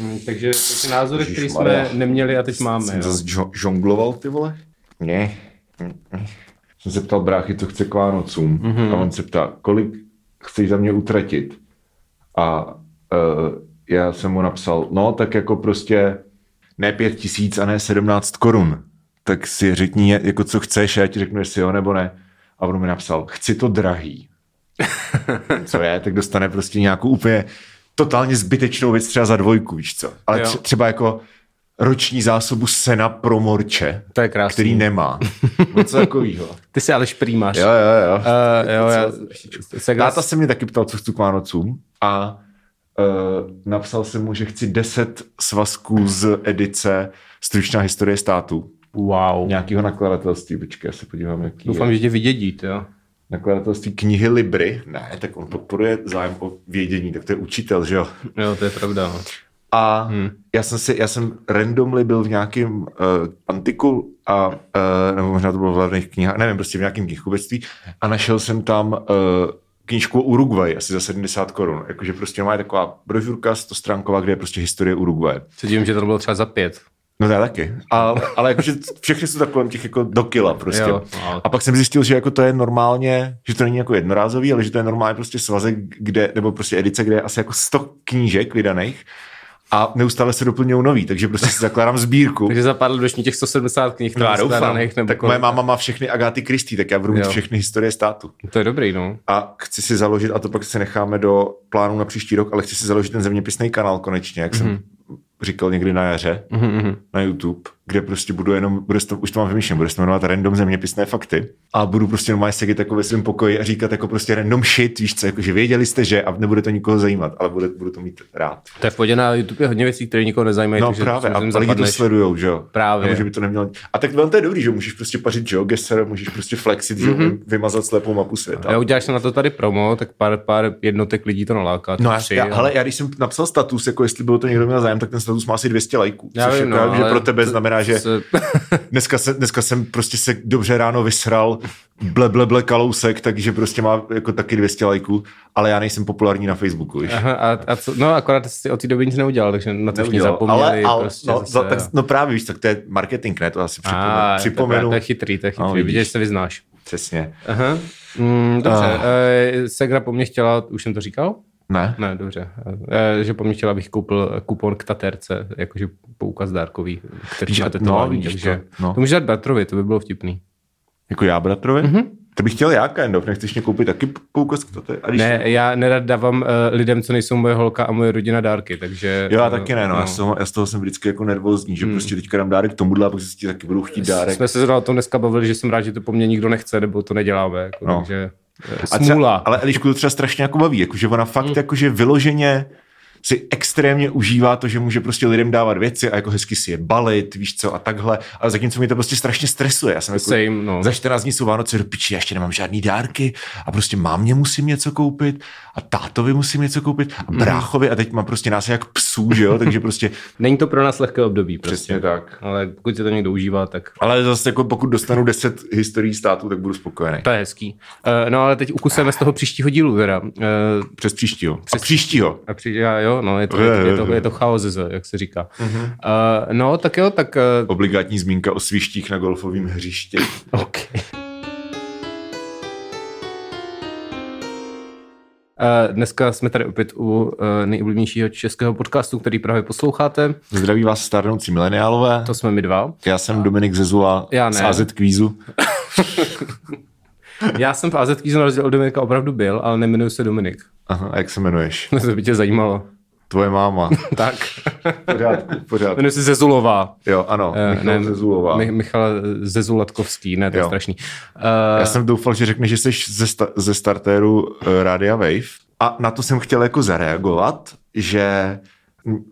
[0.00, 0.50] Mm, takže
[0.82, 2.84] ty názory, které jsme neměli a teď máme.
[2.86, 4.58] Jsem zase žo- žongloval, ty vole?
[5.00, 5.34] Ne.
[6.78, 8.58] Jsem se ptal bráchy, co chce k Vánocům.
[8.58, 8.94] Mm-hmm.
[8.94, 9.94] A on se ptá, kolik
[10.44, 11.58] chceš za mě utratit?
[12.36, 12.74] A uh,
[13.88, 16.18] já jsem mu napsal, no tak jako prostě
[16.78, 18.82] ne pět tisíc a ne sedmnáct korun.
[19.24, 22.10] Tak si řekni, jako co chceš, a já ti řeknu, jestli jo nebo ne.
[22.58, 24.28] A on mi napsal, chci to drahý.
[25.64, 27.44] co je, tak dostane prostě nějakou úplně
[27.94, 30.12] totálně zbytečnou věc třeba za dvojku, víš co.
[30.26, 30.44] Ale Jo.
[30.46, 31.20] tře- třeba jako
[31.78, 34.52] roční zásobu sena pro morče, To je krásný.
[34.52, 35.18] který nemá.
[35.76, 36.46] Něco takovýho.
[36.72, 37.56] Ty jsi ale šprýmáš.
[37.56, 38.16] Jo, jo, jo.
[38.18, 39.06] Uh, jo, já,
[39.78, 42.38] se Táta se mě taky ptal, co chci k Vánocům a
[42.98, 48.70] uh, napsal jsem mu, že chci 10 svazků z edice Stručná historie státu.
[48.94, 49.48] Wow.
[49.48, 51.94] Nějakého nakladatelství, počkej, já se podívám, jaký Doufám, je.
[51.94, 52.84] že tě vydědí, jo.
[53.30, 54.82] Nakladatelství knihy Libry.
[54.86, 58.06] Ne, tak on podporuje zájem o vědění, tak to je učitel, že jo?
[58.36, 59.08] Jo, to je pravda.
[59.08, 59.20] no.
[59.72, 60.30] A hmm.
[60.54, 62.86] já jsem si, já jsem randomly byl v nějakém uh,
[63.48, 64.54] antiku a, uh,
[65.14, 67.62] nebo možná to bylo v hlavních knihách, nevím, prostě v nějakém knihkupectví
[68.00, 68.98] a našel jsem tam uh,
[69.84, 71.84] knížku o Uruguay, asi za 70 korun.
[71.88, 75.40] Jakože prostě má taková brožurka 100 stránková, kde je prostě historie Uruguay.
[75.56, 76.80] Se divím, že to bylo třeba za pět.
[77.20, 77.74] No já taky.
[77.92, 80.82] A, ale jakože všechny jsou tak kolem těch jako do kila prostě.
[80.82, 81.40] Jo, no.
[81.44, 84.64] A pak jsem zjistil, že jako to je normálně, že to není jako jednorázový, ale
[84.64, 87.90] že to je normálně prostě svazek, kde, nebo prostě edice, kde je asi jako 100
[88.04, 89.04] knížek vydaných
[89.72, 92.46] a neustále se doplňují nový, takže prostě si zakládám sbírku.
[92.48, 94.76] Takže za pár let budeš mít těch 170 knih No, já doufám.
[94.76, 95.22] nebo Tak kolik.
[95.22, 97.30] moje máma má všechny Agáty Christie, tak já budu mít Jo.
[97.30, 98.30] všechny historie státu.
[98.50, 99.16] To je dobrý, no.
[99.26, 102.62] A chci si založit, a to pak se necháme do plánu na příští rok, ale
[102.62, 104.58] chci si založit ten zeměpisný kanál konečně, jak mm-hmm.
[104.58, 104.78] jsem
[105.42, 106.96] říkal někdy na jaře, mm-hmm.
[107.14, 110.02] na YouTube, kde prostě budu jenom, bude to, už to mám vymýšlen, bude se to
[110.02, 113.92] jmenovat random zeměpisné fakty a budu prostě normálně sedět jako ve svém pokoji a říkat
[113.92, 116.98] jako prostě random shit, víš co, jako že věděli jste, že a nebude to nikoho
[116.98, 118.58] zajímat, ale bude, budu to mít rád.
[118.80, 120.80] To je v podě na YouTube je hodně věcí, které nikoho nezajímají.
[120.82, 122.64] No takže právě, a lidi to sledujou, že jo.
[122.72, 123.04] Právě.
[123.06, 123.70] Nebo, že by to nemělo...
[123.92, 126.98] A tak to je dobrý, že můžeš prostě pařit, že jo, geser, můžeš prostě flexit,
[126.98, 127.42] že jo, Mhm.
[127.46, 128.72] vymazat slepou mapu světa.
[128.72, 131.92] Já uděláš na to tady promo, tak pár, pár jednotek lidí to naláká.
[132.00, 134.48] No tak já, tři, já, ale- já když jsem napsal status, jako jestli bylo to
[134.48, 136.30] někdo měl zájem, tak ten status má asi 200 lajků.
[136.36, 137.50] Já což vím, jako, no, že ale pro tebe to-
[137.84, 141.58] znamená, že se- dneska, se, dneska jsem prostě se dobře ráno vysral,
[142.02, 145.22] ble, ble, ble, kalousek, takže prostě má jako taky 200 lajků,
[145.54, 147.10] ale já nejsem populární na Facebooku, víš.
[147.14, 150.02] Aha, a, a co, no akorát jsi od té doby nic neudělal, takže na to
[150.02, 150.34] všichni Neudělal.
[150.34, 150.62] zapomněli.
[150.62, 153.50] ale, ale prostě no, zase, no, tak, no, právě, víš, tak to je marketing, ne?
[153.50, 154.10] To asi připomenu.
[154.10, 154.88] A, připomenu.
[154.88, 155.62] To, je- chytrý, to je chytrý.
[155.62, 155.86] No, No, vidíš.
[155.94, 156.62] Vidíš, že se vyznáš.
[156.84, 157.32] Přesně.
[157.46, 157.78] Aha.
[158.18, 159.66] Mm, dobře, uh.
[159.66, 161.34] Segra po mně chtěla, už jsem to říkal?
[161.70, 161.94] Ne?
[161.98, 162.48] Ne, dobře.
[162.90, 165.88] E, že po mně chtěla, abych koupil kupon k taterce, jakože
[166.18, 167.00] poukaz dárkový,
[167.36, 168.94] který tetování, no, vidíš takže to, no.
[168.94, 170.40] to můžeš dát bratrovi, to by bylo vtipný.
[171.10, 171.82] Jako já, bratrovi?
[171.82, 172.04] Mm-hmm.
[172.34, 173.26] To bych chtěl já, kind of.
[173.26, 174.68] Nechceš mě koupit taky poukaz k?
[175.02, 178.40] A když Ne, já nerad dávám uh, lidem, co nejsou moje holka a moje rodina
[178.40, 179.28] dárky, takže...
[179.30, 179.94] Jo, já taky ne, no.
[179.94, 181.94] Já, z toho, já z toho jsem vždycky jako nervózní, že hmm.
[181.94, 184.34] prostě teďka dám dárek tomuhle a pak si taky budu chtít dárek.
[184.36, 186.48] Jsme se zrovna o tom dneska bavili, že jsem rád, že to po mně nikdo
[186.48, 187.92] nechce, nebo to neděláme, jako, No.
[187.92, 187.98] no.
[187.98, 188.30] takže
[188.68, 189.36] eh, A třeba, smůla.
[189.36, 191.54] ale Elišku to třeba strašně jako baví, jakože ona fakt Hmm.
[191.56, 192.66] jakože vyloženě
[193.22, 196.76] si extrémně užívá to, že může prostě lidem dávat věci a jako hezky si je
[196.78, 198.18] balit, víš co, a takhle.
[198.40, 199.94] Ale zatímco mě to prostě strašně stresuje.
[199.94, 200.82] Já jsem jako, Same, no.
[200.82, 203.32] za 14 dní jsou Vánoce do piči, já ještě nemám žádný dárky
[203.66, 205.44] a prostě mámě musím něco koupit
[205.74, 209.44] a tátovi musím něco koupit a bráchovi a teď mám prostě nás jak psů, že
[209.44, 211.76] jo, takže prostě Není to pro nás lehké období, prostě.
[211.76, 212.38] přesně tak.
[212.40, 216.48] Ale pokud se to někdo užívá, tak Ale zase jako pokud dostanu 10 historií států,
[216.48, 217.18] tak budu spokojený.
[217.22, 217.78] to je hezký.
[218.24, 220.18] Uh, no ale teď ukusujeme z toho příštího dílu, teda.
[220.18, 220.30] Uh,
[220.96, 221.56] Přes příštího.
[221.64, 222.40] Přes příštího.
[222.46, 225.18] a přijde, a jo, no, je to, je, je, to, je to chaos, jak se
[225.18, 225.48] říká.
[225.60, 225.66] Uh,
[226.52, 227.36] no, tak jo, tak...
[227.36, 230.18] Uh, Obligátní zmínka o svištích na golfovém hřišti.
[230.50, 230.76] OK.
[235.60, 237.32] Uh, dneska jsme tady opět u
[237.64, 240.34] nejoblíbenějšího českého podcastu, který právě posloucháte.
[240.50, 242.22] Zdraví vás stárnoucí mileniálové.
[242.26, 242.92] To jsme my dva.
[243.06, 244.66] Já jsem Dominik Zezula Já z ne.
[244.66, 245.38] AZ Kvízu.
[247.58, 250.62] Já jsem v AZ Kvízu na rozdíl od Dominika opravdu byl, ale nemenuji se Dominik.
[250.86, 251.88] Aha, a jak se jmenuješ?
[252.00, 252.86] To by tě zajímalo.
[253.30, 253.90] Tvoje máma.
[254.16, 254.34] tak.
[255.12, 255.94] Pořádku, pořádku.
[255.96, 256.94] Jmenuji se Zezulová.
[257.06, 258.56] Jo, ano, Eh, Michal ne, Zezulová.
[258.56, 259.10] Mi- Michal
[259.42, 260.96] Zezulatkovský, ne, to je strašný.
[261.36, 261.42] Uh,
[261.80, 265.40] Já jsem doufal, že řekneš, že jsi ze, sta- ze startéru uh, Radia Wave.
[265.80, 268.58] A na to jsem chtěl jako zareagovat, že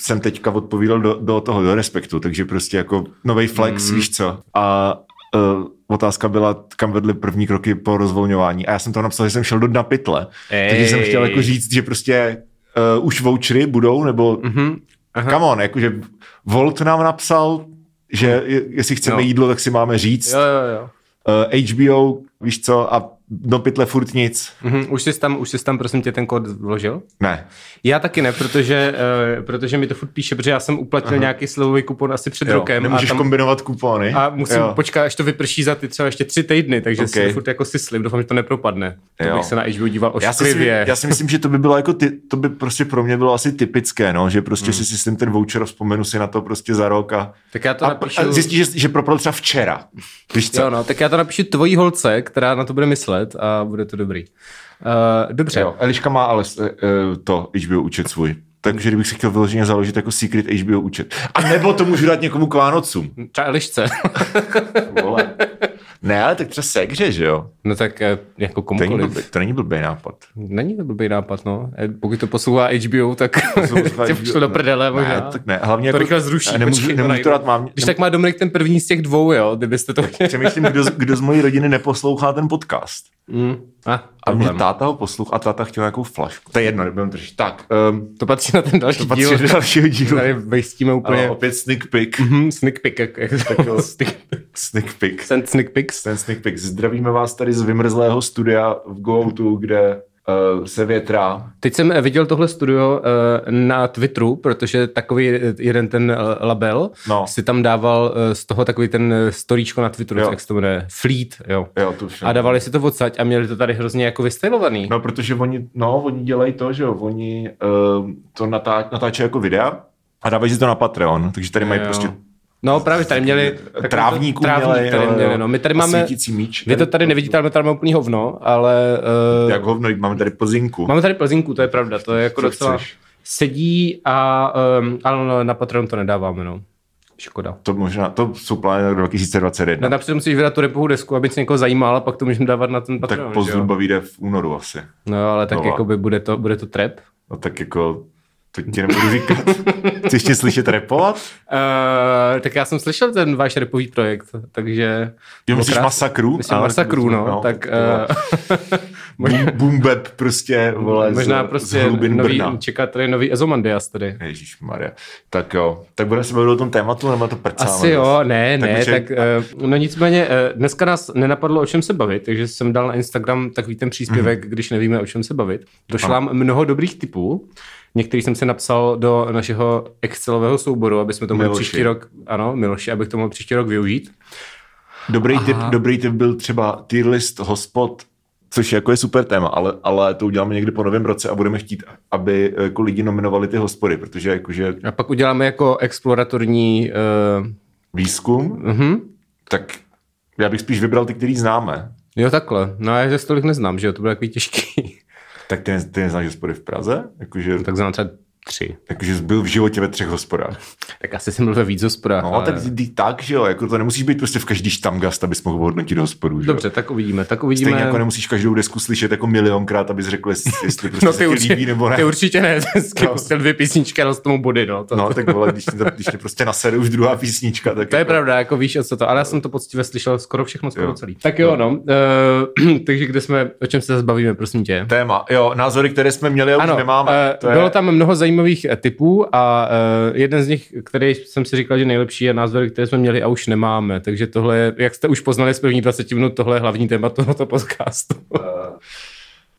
[0.00, 3.96] jsem teďka odpovídal do, do toho, do respektu, takže prostě jako nový flex, mm.
[3.96, 4.38] víš co.
[4.54, 4.94] A
[5.34, 8.66] uh, otázka byla, kam vedly první kroky po rozvolňování.
[8.66, 10.26] A já jsem to napsal, že jsem šel do dna pytle.
[10.50, 10.68] Ej.
[10.70, 12.42] Takže jsem chtěl jako říct, že prostě
[12.98, 14.78] uh, už vouchery budou, nebo mm-hmm.
[15.14, 15.30] Aha.
[15.30, 15.92] come on, jakože
[16.44, 17.64] Volt nám napsal,
[18.12, 19.26] že je- jestli chceme Jo.
[19.28, 20.32] jídlo, tak si máme říct.
[20.32, 20.90] Jo, jo, jo.
[21.28, 24.52] Uh, HBO, víš co, a do pytle furt nic.
[24.62, 27.02] Mhm, už, jsi tam, už jsi tam, prosím tě, ten kód vložil?
[27.20, 27.46] Ne.
[27.84, 28.94] Já taky ne, protože,
[29.38, 31.20] uh, protože mi to furt píše, protože já jsem uplatnil Aha.
[31.20, 32.82] nějaký slevový kupon asi před Jo, rokem.
[32.82, 34.12] nemůžeš a tam, kombinovat kupony.
[34.14, 34.72] a musím Jo.
[34.76, 37.08] počkat, až to vyprší za ty třeba ještě tři týdny, takže Ok.
[37.08, 38.96] si furt jako si slib, doufám, že to nepropadne.
[39.16, 39.36] To Jo.
[39.36, 41.92] bych se na HBO díval Já si, já si myslím, že to by bylo jako
[41.92, 45.30] ty, to by prostě pro mě bylo asi typické, no, že prostě si systém ten
[45.30, 48.20] voucher vzpomenu si na to prostě za rok a, Tak já to a, napíšu...
[48.20, 49.84] a zjistíš, že, že propal třeba včera.
[50.34, 50.60] Víš co?
[50.62, 53.84] Jo, no, tak já to napíšu tvojí holce, která na to bude myslet a bude
[53.84, 54.24] to dobrý.
[54.24, 55.60] Uh, dobře.
[55.60, 56.66] Jo, Eliška má ale uh,
[57.24, 58.36] to HBO účet svůj.
[58.60, 61.14] Takže kdybych si chtěl vyloženě založit jako secret HBO účet.
[61.34, 63.10] A nebo to můžu dát někomu k Vánocům.
[63.32, 63.86] Třeba Elišce.
[65.02, 65.34] Vole.
[66.02, 67.46] Ne, ale tak třeba segře, že jo?
[67.64, 69.12] no tak eh, jako To není, komukoliv.
[69.12, 70.14] blbý, to není blbý nápad.
[70.36, 71.70] Není to blbý nápad, no.
[71.76, 74.24] Eh, Pokud to posouvá HBO, tak Poslouchá tě HBO.
[74.24, 75.08] pošlo do prdele možná.
[75.14, 75.60] Ne, tak ne.
[75.62, 76.50] Hlavně to jako, rychle zruší.
[76.50, 77.68] a Nemůžu, počkej, to nemůžu to dát mám.
[77.74, 80.28] Když tak má Dominik ten první z těch dvou, jo, kdybyste to chtěli.
[80.28, 83.04] Přemýšlím, kdo, z- kdo z mojí rodiny neposlouchá ten podcast.
[83.30, 83.56] Mm.
[83.86, 86.52] Ah, A mě táta ho poslouchá a táta chtěl nějakou flašku.
[86.52, 87.36] To je jedno, nebudem držet.
[87.36, 89.38] Tak, um, To patří na ten další to patří díl.
[89.38, 90.16] do dalšího dílu.
[90.18, 91.22] Tady vejstíme úplně.
[91.24, 92.20] Ano, opět sneak peek.
[92.20, 93.30] Mhm, sneak peek, jak, jak
[93.66, 94.14] to sneak,
[94.54, 95.28] Sneak peek.
[95.28, 96.02] ten sneak peeks.
[96.02, 96.58] Ten sneak peek.
[96.58, 100.02] Zdravíme vás tady z vymrzlého studia v Gooutu, kde
[100.58, 101.50] uh, se větrá.
[101.60, 107.24] Teď jsem eh, viděl tohle studio uh, na Twitteru, protože takový jeden ten label No.
[107.28, 110.30] si tam dával uh, z toho takový ten storíčko na Twitteru, Jo.
[110.30, 111.68] jak se to jmenuje, Fleet, jo.
[111.78, 114.88] Jo, to A dávali si to odsaď a měli to tady hrozně jako vystylovaný.
[114.90, 117.50] No, protože oni, no, oni dělají to, že jo, oni
[117.98, 119.80] uh, to natá, natáčejí jako videa
[120.22, 121.84] a dávají si to na Patreon, takže tady mají Jo.
[121.86, 122.08] prostě
[122.62, 123.58] No právě tady měli
[123.90, 125.48] trávník měli, tady měli, no.
[125.48, 126.66] My tady máme, míč.
[126.66, 128.98] vy to tady nevidíte, ale my tady máme úplný hovno, ale
[129.44, 130.86] uh, Jak hovno, máme tady plzinku.
[130.86, 132.96] máme tady plzinku, to je pravda, to je jako Co docela chceš?
[133.24, 136.60] sedí a um, ale na Patreon to nedáváme, no.
[137.18, 137.56] Škoda.
[137.62, 139.88] To možná, to jsou plány na rok 2021.
[139.88, 142.46] No, napřed musíš vydat tu repovou desku, aby se někoho zajímal, a pak to můžeme
[142.46, 143.30] dávat na ten tak Patreon.
[143.30, 144.78] že pozdruba vyjde v únoru asi.
[145.06, 146.92] No, ale tak jako by bude to, bude to trap.
[147.30, 148.04] No tak jako,
[148.62, 149.38] to ti nebudu říkat.
[150.06, 151.14] Chci ještě slyšet repovat?
[151.14, 155.12] Uh, tak já jsem slyšel ten váš repový projekt, takže...
[155.46, 156.36] Jo, myslíš Krás- masakru?
[156.36, 157.66] Myslím Ale- masakru, no, tak...
[157.66, 158.06] to vole.
[158.72, 158.78] Uh,
[159.18, 162.56] možná, Boom, bap prostě, vole, možná z, prostě z hlubin nový, Brna.
[162.56, 164.16] čeká tady nový Ezomandias tady.
[164.24, 164.90] Ježíš Maria.
[165.30, 167.70] Tak jo, tak budeme se bavit o tom tématu, nebo to prcáme?
[167.70, 169.18] Asi jo, ne, Tak ne, počkej, tak
[169.58, 172.94] uh, no nicméně uh, dneska nás nenapadlo o čem se bavit, takže jsem dal na
[172.94, 174.48] Instagram takový ten příspěvek, mm-hmm.
[174.48, 175.64] když nevíme o čem se bavit.
[175.88, 177.48] Došlo nám mnoho dobrých typů,
[177.94, 182.56] některý jsem si napsal do našeho Excelového souboru, aby jsme to mohli příští rok, ano,
[182.56, 184.10] Miloši, abych to mohl příští rok využít.
[185.08, 188.02] Dobrý tip, dobrý tip byl třeba tier list hospod,
[188.50, 191.58] což jako je super téma, ale, ale to uděláme někdy po novém roce a budeme
[191.58, 196.90] chtít, aby jako lidi nominovali ty hospody, protože jakože A pak uděláme jako exploratorní...
[197.40, 197.46] Uh,
[197.94, 199.00] výzkum, uh-huh.
[199.48, 199.72] tak
[200.38, 201.92] já bych spíš vybral ty, který známe.
[202.16, 202.74] Jo, takhle.
[202.78, 204.98] No a já že tolik neznám, že jo, to bude takový těžký.
[205.48, 207.04] Tak ty, ne, ty neznáš hospody v Praze?
[207.18, 208.10] Jakože, tak znám třeba
[208.48, 208.76] tři.
[209.02, 210.58] jsi byl v životě ve třech hospodách.
[211.02, 212.22] Tak asi jsem byl ve víc hospodách.
[212.24, 212.44] No, ale...
[212.44, 212.54] tak
[212.94, 216.42] tak, že jo, jako to nemusíš být prostě v každý štamgast, abys mohl hodnotit hospodu,
[216.42, 216.52] že jo?
[216.52, 217.70] Dobře, tak uvidíme, tak uvidíme.
[217.70, 221.26] Stejně jako nemusíš každou desku slyšet jako milionkrát, abys řekl, jestli, jestli prostě No ty
[221.26, 221.96] určitě, líbí nebo ne.
[221.96, 223.12] ty určitě ne, vždycky No.
[223.12, 224.84] pustil dvě písničky a tomu body, no.
[224.84, 227.96] To, No, tak vole, když, tě, když tě prostě nasede už druhá písnička, tak to
[227.96, 230.44] je jako, pravda, jako víš, o co to, ale já jsem to poctivě slyšel skoro
[230.44, 230.94] všechno, skoro Jo.
[230.94, 231.14] celý.
[231.14, 234.86] Tak jo, no, uh, takže kde jsme, o čem se zase bavíme, prosím tě?
[234.88, 235.24] téma.
[235.30, 237.10] Jo, názory, které jsme měli a už nemáme.
[237.12, 241.44] eh, je, bylo tam mnoho zajímavých eh, typů a uh, jeden z nich, který jsem
[241.44, 244.00] si říkal, že nejlepší je názory, které jsme měli a už nemáme.
[244.00, 247.08] Takže tohle je, jak jste už poznali z první 20 minut, tohle je hlavní téma
[247.08, 248.14] tohoto podcastu.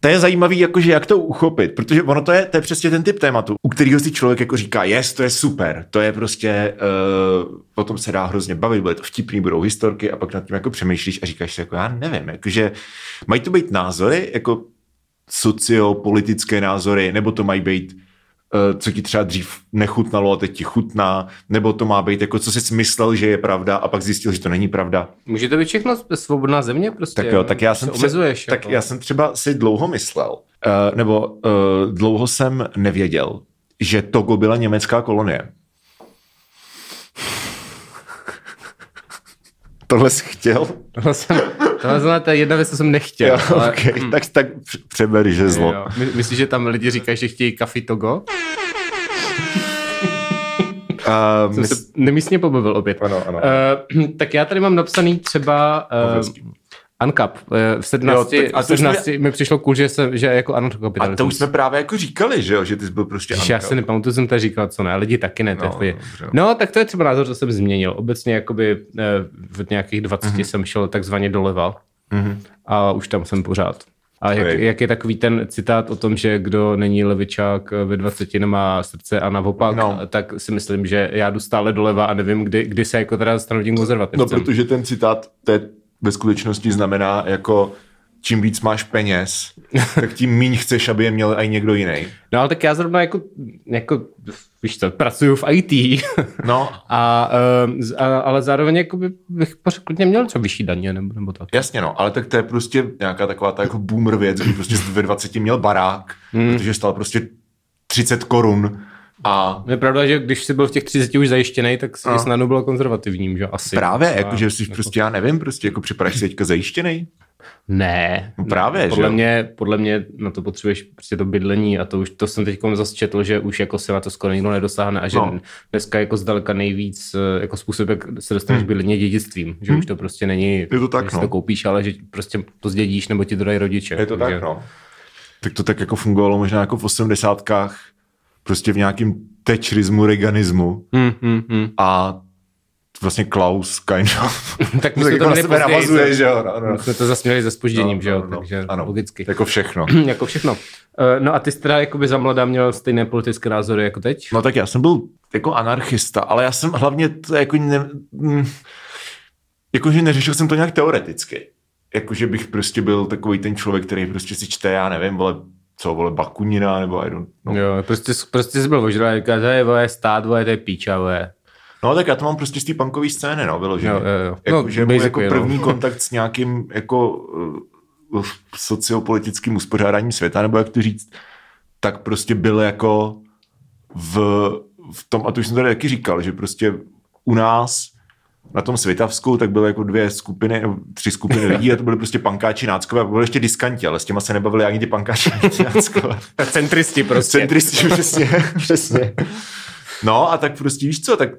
[0.01, 3.04] To je zajímavý, jakože jak to uchopit, protože ono to je, to je přesně ten
[3.04, 6.74] typ tématu, u kterého si člověk jako říká, yes, to je super, to je prostě,
[7.48, 10.46] uh, o tom se dá hrozně bavit, bude to vtipný, budou historky a pak nad
[10.46, 12.72] tím jako přemýšlíš a říkáš si jako, já nevím, jakože
[13.27, 14.63] mají to být názory, jako
[15.30, 18.09] sociopolitické názory, nebo to mají být eh,
[18.79, 22.51] co ti třeba dřív nechutnalo a teď ti chutná, nebo to má být jako, co
[22.51, 25.10] jsi myslel, že je pravda a pak zjistil, že to není pravda.
[25.25, 27.24] Může to být všechno svobodná země prostě.
[27.24, 28.46] Tak jo, tak já Se jsem, omezuješ.
[28.46, 28.72] tak jako.
[28.72, 30.41] já jsem třeba si dlouho myslel, uh,
[30.96, 31.41] nebo uh,
[31.91, 33.41] dlouho jsem nevěděl,
[33.79, 35.41] že Togo byla německá kolonie.
[39.88, 40.68] Tohle jsi chtěl?
[40.91, 41.41] Tohle, jsem,
[41.82, 43.28] tohle je jedna věc, co jsem nechtěl.
[43.28, 43.94] Jo, ale, okay.
[44.12, 45.74] tak, tak pře- přeber, že zlo.
[45.74, 45.86] jo.
[45.98, 48.24] My, myslíš, že tam lidi říkají, že chtějí kafi Togo?
[51.08, 52.98] Uh, Jsem se nemístně pobavil opět.
[53.02, 53.42] Ano, ano.
[53.98, 56.26] Uh, tak já tady mám napsaný třeba uh,
[57.06, 57.38] Uncap.
[57.51, 60.18] Uh, v 17, Jo, tak a a to jsme- 17 mi přišlo cool, že, jsem,
[60.18, 61.18] že jako a anarchokapitalismus.
[61.18, 63.60] to už jsme právě jako říkali, že jo, že ty jsi byl prostě Ježiš, já
[63.60, 65.56] si nepamatuju, jsem to říkal, co ne, lidi taky ne.
[65.56, 67.94] to je No, no, tak to je třeba názor, co jsem změnil.
[67.98, 69.03] Obecně jakoby eh,
[69.51, 70.44] v nějakých 20 Mhm.
[70.44, 71.75] jsem šel takzvaně doleva.
[72.12, 72.38] mm-hmm.
[72.65, 73.84] a už tam jsem pořád.
[74.22, 78.34] A jak, jak je takový ten citát o tom, že kdo není levičák ve 20
[78.34, 80.00] nemá srdce a naopak, no.
[80.08, 83.39] tak si myslím, že já jdu stále doleva a nevím, kdy, kdy se jako teda
[83.39, 84.39] stanu tím konzervativcem.
[84.39, 85.62] No, protože ten citát té
[86.01, 87.74] ve skutečnosti znamená jako
[88.22, 89.53] čím víc máš peněz,
[89.96, 92.08] tak tím míň chceš, aby je měl i někdo jiný.
[92.34, 93.22] No ale tak já zrovna jako,
[93.65, 94.01] jako
[94.63, 96.03] víš co, pracuju v IT.
[96.46, 96.70] No.
[96.89, 97.29] A,
[97.98, 101.48] a, ale zároveň jako by, bych klidně měl co vyšší daně nebo, nebo tak.
[101.53, 104.75] Jasně no, ale tak to je prostě nějaká taková ta jako boomer věc, kdy prostě
[104.75, 106.53] ve 20 měl barák, hmm.
[106.53, 107.27] protože stál prostě
[107.88, 108.82] 30 korun
[109.24, 109.64] a...
[109.68, 112.20] Je pravda, že když jsi byl v těch 30 už zajištěný, tak jsi no.
[112.20, 113.76] snadno byl konzervativním, že asi.
[113.76, 114.74] Právě, jakože jsi jako...
[114.74, 117.08] prostě, já nevím, prostě jako připadáš si teďka zajištěný.
[117.68, 118.34] Ne.
[118.38, 122.00] No právě, podle že mě, podle mě na to potřebuješ prostě to bydlení a to
[122.00, 125.00] už to jsem teď zase četl, že už jako se na to skoro nikdo nedosáhne
[125.00, 125.40] a že no.
[125.72, 128.68] dneska jako zdaleka nejvíc eh, jako způsob, jak se dostaneš hmm.
[128.68, 129.80] bydlení dědictvím, že hmm.
[129.80, 131.22] už to prostě není, je to tak, že no.
[131.22, 133.96] to koupíš, ale že prostě to zdědíš nebo ti to dají rodiče.
[134.00, 134.36] Je to takže...
[134.36, 134.64] tak, no.
[135.42, 137.80] Tak to tak jako fungovalo možná jako v osmdesátkách,
[138.50, 139.13] prostě v nějakém
[139.44, 141.70] tečrismu, reganismu hmm, hmm, hmm.
[141.77, 142.22] a
[143.01, 144.58] vlastně Klaus, kind of.
[144.82, 146.44] tak my jsme to jako na navazuje, že jo.
[146.46, 146.72] No, no.
[146.72, 149.25] My jsme to zasměli se spožděním, no, že jo, no, no, takže ano, logicky.
[149.27, 149.86] Jako všechno.
[150.06, 150.51] jako všechno.
[150.53, 150.58] Uh,
[151.20, 154.29] no a ty jsi teda jakoby za mladá měl stejné politické názory jako teď?
[154.34, 155.01] No tak já jsem byl
[155.34, 158.46] jako anarchista, ale já jsem hlavně to jako ne, mm,
[159.74, 161.50] jakože neřešil jsem to nějak teoreticky.
[161.96, 165.36] Jakože bych prostě byl takový ten člověk, který prostě si čte, já nevím, vole,
[165.82, 167.56] co, vole, Bakunina, nebo I don't know.
[167.56, 170.98] Jo, prostě, prostě jsi byl ožralý, říká, to je, vole, stát, vole, to je píča,
[170.98, 171.32] vole.
[171.84, 173.92] No tak já to mám prostě z té punkové scény, no, vyloženě.
[173.92, 174.38] Jo, jo, jo.
[174.46, 175.64] Jako, no, že můj jako první no.
[175.64, 181.12] kontakt s nějakým jako uh, sociopolitickým uspořádáním světa, nebo jak to říct,
[181.80, 183.18] tak prostě byl jako
[183.96, 184.16] v,
[184.94, 186.74] v tom, a to už jsem tady taky říkal, že prostě
[187.26, 187.88] u nás
[188.53, 192.19] na tom Světavsku, tak byly jako dvě skupiny, tři skupiny lidí a to byly prostě
[192.19, 195.31] pankáči náckové a byly ještě diskanti, ale s těma se nebavili ani ty pankáči
[195.63, 196.19] náckové.
[196.51, 197.38] Centristi prostě.
[197.39, 199.13] Centristi, přesně, přesně.
[200.03, 201.29] No a tak prostě víš co, tak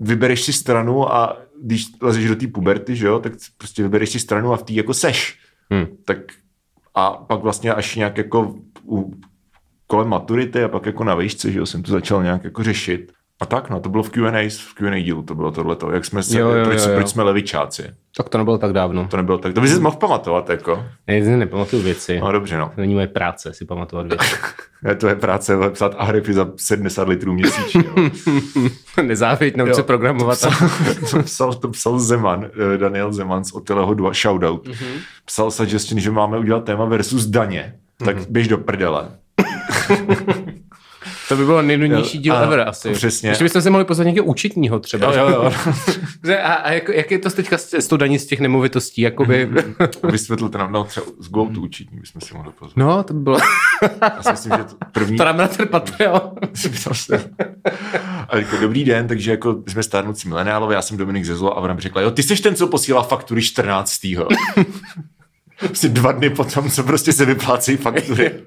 [0.00, 4.18] vybereš si stranu a když lezeš do té puberty, že jo, tak prostě vybereš si
[4.18, 5.38] stranu a v té jako seš.
[5.70, 5.86] Hmm.
[6.04, 6.18] Tak
[6.94, 9.14] a pak vlastně až nějak jako u,
[9.86, 13.12] kolem maturity a pak jako na výšce, že jo, jsem to začal nějak jako řešit.
[13.40, 16.22] A tak, no, to bylo v Q&A, v Q&A dílu, to bylo tohleto, jak jsme
[16.22, 16.94] se, jo, jo, proč, jo, jo.
[16.94, 17.82] proč jsme levičáci.
[18.16, 19.08] Tak to nebylo tak dávno.
[19.10, 20.84] To nebylo tak, to bys si mohl pamatovat, jako.
[21.06, 22.20] Já si nepamatuju věci.
[22.20, 22.72] No dobře, no.
[22.74, 24.34] To není moje práce si pamatovat věci.
[24.88, 27.84] je to je práce psát ahrefy za 70 litrů měsíčně.
[29.02, 30.40] Nezávěť, se programovat.
[30.40, 30.68] To psal,
[31.10, 34.68] to, psal, to psal Zeman, eh, Daniel Zeman z Otileho 2, shoutout.
[34.68, 35.00] Mm-hmm.
[35.24, 37.74] Psal suggestion, že máme udělat téma versus daně.
[38.04, 38.26] Tak mm-hmm.
[38.30, 39.08] běž do prdele.
[41.30, 42.90] To by bylo nejnudnější díl ano, ever asi.
[42.92, 43.30] Přesně.
[43.30, 45.14] Ještě bychom se mohli pozvat někde účetního třeba.
[45.14, 45.52] Jo, jo,
[46.24, 46.34] jo.
[46.42, 49.02] a, a jak, jak, je to teďka s, s tou daní z těch nemovitostí?
[49.02, 49.48] Jakoby...
[50.10, 52.76] Vysvětlte nám, no třeba z Go to účetní bychom si mohli pozvat.
[52.76, 53.38] No, to by bylo...
[54.02, 55.16] Já si myslím, že to první...
[55.16, 56.20] To dáme na ten Patreon.
[58.28, 61.74] a jako, dobrý den, takže jako jsme stárnoucí mileniálové, já jsem Dominik Zezlo a ona
[61.74, 64.00] mi řekla, jo, ty jsi ten, co posílá faktury 14.
[65.58, 68.32] Prostě dva dny potom, co prostě se vyplácejí faktury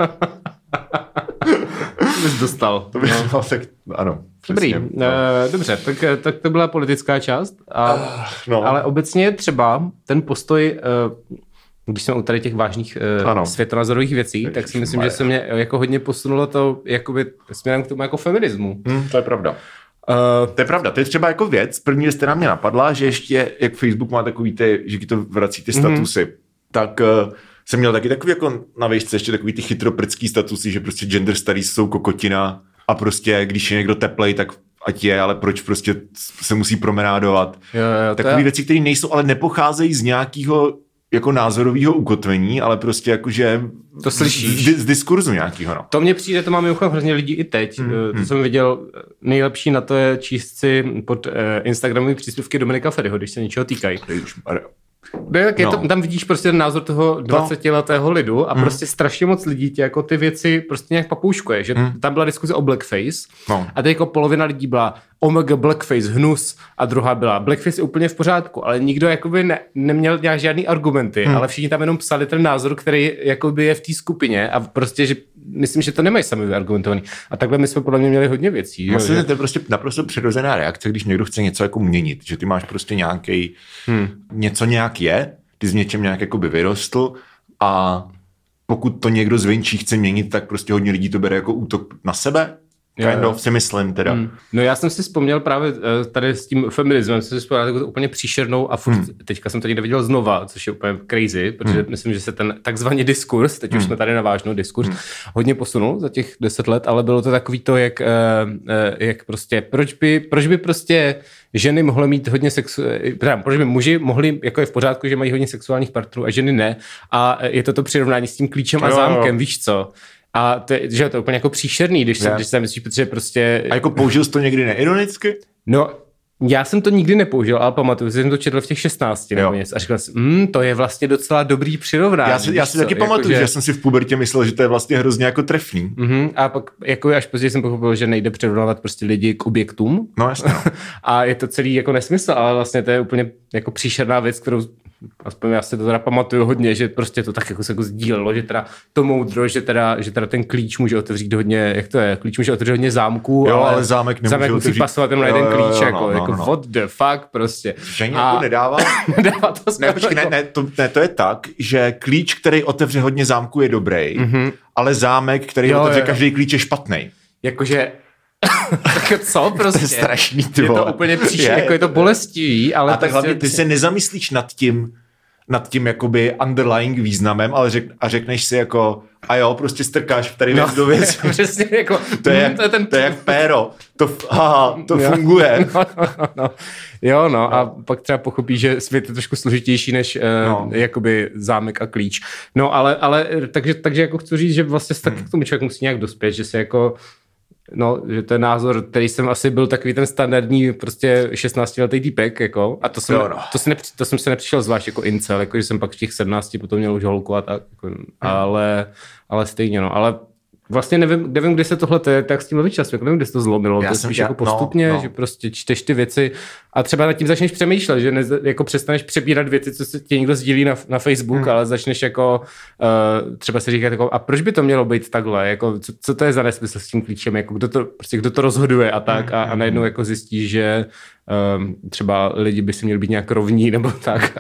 [2.24, 2.90] bys dostal.
[2.92, 3.30] To by no.
[3.34, 3.62] no, tak
[3.96, 4.24] ano.
[4.50, 4.80] Dobrý, no.
[4.80, 8.02] Uh, dobře, tak, eh, tak to byla politická část, a, uh,
[8.48, 8.64] no.
[8.64, 11.38] ale obecně třeba ten postoj, uh,
[11.86, 12.98] když jsme u tady těch vážných
[13.36, 17.84] uh, světonazorových věcí, tak si myslím, že se mě jako hodně posunulo to jakoby směrem
[17.84, 18.82] k tomu jako feminismu.
[18.88, 19.52] Hmm, to je pravda.
[19.52, 23.06] Uh, to je pravda, to je třeba jako věc, první věc, která mě napadla, že
[23.06, 25.82] ještě, jak Facebook má takový ty, že ti to vrací ty mhm.
[25.82, 26.32] statusy, mm-hmm.
[26.72, 27.34] tak uh,
[27.66, 31.36] jsem měl taky takový jako na výšce ještě takový ty chytroprdský statusy, že prostě gender
[31.36, 34.48] studies jsou kokotina a prostě když je někdo teplej, tak
[34.86, 35.96] ať je, ale proč prostě
[36.42, 37.60] se musí promenádovat.
[37.74, 38.44] Jo, jo, Takové je...
[38.44, 40.78] věci, které nejsou, ale nepocházejí z nějakého
[41.14, 43.62] jako názorového ukotvení, ale prostě jakože
[44.04, 44.66] to slyšíš.
[44.66, 45.76] Z, z diskurzu nějakého.
[45.76, 45.86] No.
[45.90, 47.80] To mně přijde, to máme mimochodem hrozně lidí i teď.
[47.80, 48.26] Hmm, to hmm.
[48.26, 48.88] jsem viděl,
[49.22, 53.66] nejlepší na to je číst si pod uh, Instagramový příspěvky Dominika Ferryho, když se něčeho
[53.66, 54.00] týkají.
[55.30, 55.72] Ne, tak je no.
[55.72, 58.62] to, tam vidíš prostě ten názor toho 20-letého lidu a mm.
[58.62, 62.00] prostě strašně moc lidí tě jako ty věci prostě nějak papouškuje, že mm.
[62.00, 63.68] tam byla diskuze o blackface no.
[63.76, 68.10] a teď jako polovina lidí byla omega blackface, hnus a druhá byla blackface je úplně
[68.10, 71.36] v pořádku, ale nikdo jakoby ne, neměl nějak žádný argumenty, mm.
[71.38, 75.06] ale všichni tam jenom psali ten názor, který jakoby je v té skupině a prostě,
[75.06, 77.04] že myslím, že to nemají sami vyargumentovaný.
[77.30, 78.92] A takhle my jsme podle mě měli hodně věcí.
[78.92, 82.38] Myslím, že to je prostě naprosto přirozená reakce, když někdo chce něco jako měnit, že
[82.38, 83.54] ty máš prostě nějaký,
[83.86, 84.08] hmm.
[84.32, 87.14] něco nějak je, ty z něčem nějak jakoby vyrostl
[87.60, 88.04] a
[88.66, 92.14] pokud to někdo zvenčí chce měnit, tak prostě hodně lidí to bere jako útok na
[92.14, 92.58] sebe
[92.96, 94.12] Kind of si myslím teda.
[94.12, 94.30] Hmm.
[94.54, 97.86] No já jsem si vzpomněl právě eh, tady s tím feminismem, jsem si vzpomněl takovou
[97.86, 99.08] úplně příšernou a furt, hmm.
[99.26, 101.86] teďka jsem to někde viděl znova, což je úplně crazy, protože hmm.
[101.90, 103.78] myslím, že se ten takzvaný diskurs, teď hmm.
[103.78, 104.98] už jsme tady na vážnou diskurs, hmm.
[105.34, 108.08] hodně posunul za těch deset let, ale bylo to takový to, jak, eh,
[108.70, 111.16] eh, jak prostě, proč by, proč by prostě
[111.54, 112.82] ženy mohly mít hodně sexu...
[113.44, 116.52] proč by muži mohli, jako je v pořádku, že mají hodně sexuálních partnerů a ženy
[116.52, 116.76] ne.
[117.12, 119.92] A je to to přirovnání s tím klíčem a zámkem, víš co?
[120.34, 123.06] A to je, že to je úplně jako příšerný, když, se, když se myslíš, protože
[123.06, 123.64] prostě...
[123.70, 125.36] A jako použil jsi to někdy neironicky?
[125.66, 125.90] No,
[126.48, 129.54] já jsem to nikdy nepoužil, ale pamatuju, že jsem to četl v těch 16 nebo
[129.54, 132.32] něco a říkal jsem, mm, to je vlastně docela dobrý přirovnání.
[132.32, 133.40] Já si, já si taky jako, pamatuju, že...
[133.40, 135.90] že jsem si v pubertě myslel, že to je vlastně hrozně jako trefný.
[135.90, 140.08] Mm-hmm, a pak jako až později jsem pochopil, že nejde přirovnávat prostě lidi k objektům.
[140.18, 140.52] No jasně.
[140.54, 140.72] No.
[141.04, 144.62] a je to celý jako nesmysl, ale vlastně to je úplně jako příšerná věc, kterou
[145.26, 148.34] aspoň já si to teda pamatuju hodně, že prostě to tak jako se jako sdílelo,
[148.34, 152.00] že teda to moudro, že teda, že teda ten klíč může otevřít hodně, jak to
[152.00, 155.22] je, klíč může otevřít hodně zámků, jo, ale, ale zámek nemůže zámek musí pasovat jenom
[155.22, 156.46] na jeden klíč, jo, jo, jako, no, jako no, no.
[156.46, 157.76] what the fuck prostě.
[157.96, 158.40] Že a...
[158.42, 158.78] nedává?
[159.18, 163.02] nedává to ne, počkej, ne, ne, to, ne, to je tak, že klíč, který otevře
[163.02, 164.52] hodně zámků je dobrý, mm-hmm.
[164.76, 166.06] ale zámek, který jo, otevře jo.
[166.06, 167.12] každý klíč je špatný.
[167.44, 167.92] Jakože
[168.84, 169.80] tak co prostě?
[169.80, 172.94] To je strašný, ty Je to úplně příště, je, jako je to bolestivý, ale...
[172.94, 174.94] A tak prostě hlavně ty se nezamyslíš nad tím,
[175.48, 180.32] nad tím jakoby underlying významem, ale řek, a řekneš si jako a jo, prostě strkáš
[180.32, 181.20] tady no, do věc.
[181.30, 182.86] Přesně jako, to je, jak, to je, ten...
[182.86, 183.72] to je jak péro.
[183.98, 185.12] To, aha, to jo.
[185.12, 185.70] funguje.
[185.74, 186.50] No, no, no.
[187.02, 190.66] Jo, no, a pak třeba pochopíš, že svět je trošku složitější než no.
[190.66, 192.22] uh, jakoby zámek a klíč.
[192.56, 195.26] No, ale, ale takže, takže jako chci říct, že vlastně tak hmm.
[195.26, 196.96] k tomu člověk musí nějak dospět, že se jako
[197.72, 202.40] No, že to je názor, který jsem asi byl takový ten standardní prostě 16-letý týpek,
[202.40, 203.38] jako, a to jsem, jo, no.
[203.52, 205.96] to, jsem nepři, to jsem se nepřišel zvlášť jako incel, jako, že jsem pak v
[205.96, 208.06] těch 17 potom měl už holku a tak, jako, hmm.
[208.22, 208.88] ale,
[209.30, 210.20] ale stejně, no, ale
[210.70, 213.34] Vlastně nevím, nevím, kde se tohle je, tak s tím čas, jako nevím, kde se
[213.34, 213.82] to zlomilo.
[213.82, 215.02] Já to jsem jako postupně, no, no.
[215.02, 216.32] že prostě čteš ty věci
[216.74, 220.18] a třeba nad tím začneš přemýšlet, že ne, jako přestaneš přebírat věci, co se ti
[220.20, 221.50] někdo sdílí na, na Facebook, hmm.
[221.50, 225.50] ale začneš jako uh, třeba se říkat, jako, a proč by to mělo být takhle,
[225.50, 228.32] jako, co, co to je za nesmysl s tím klíčem, jako, kdo, to, prostě, kdo
[228.32, 229.36] to rozhoduje a tak hmm.
[229.36, 229.86] a, a hmm, najednou hmm.
[229.86, 230.86] jako zjistíš, že
[231.58, 234.38] um, třeba lidi by si měli být nějak rovní nebo tak.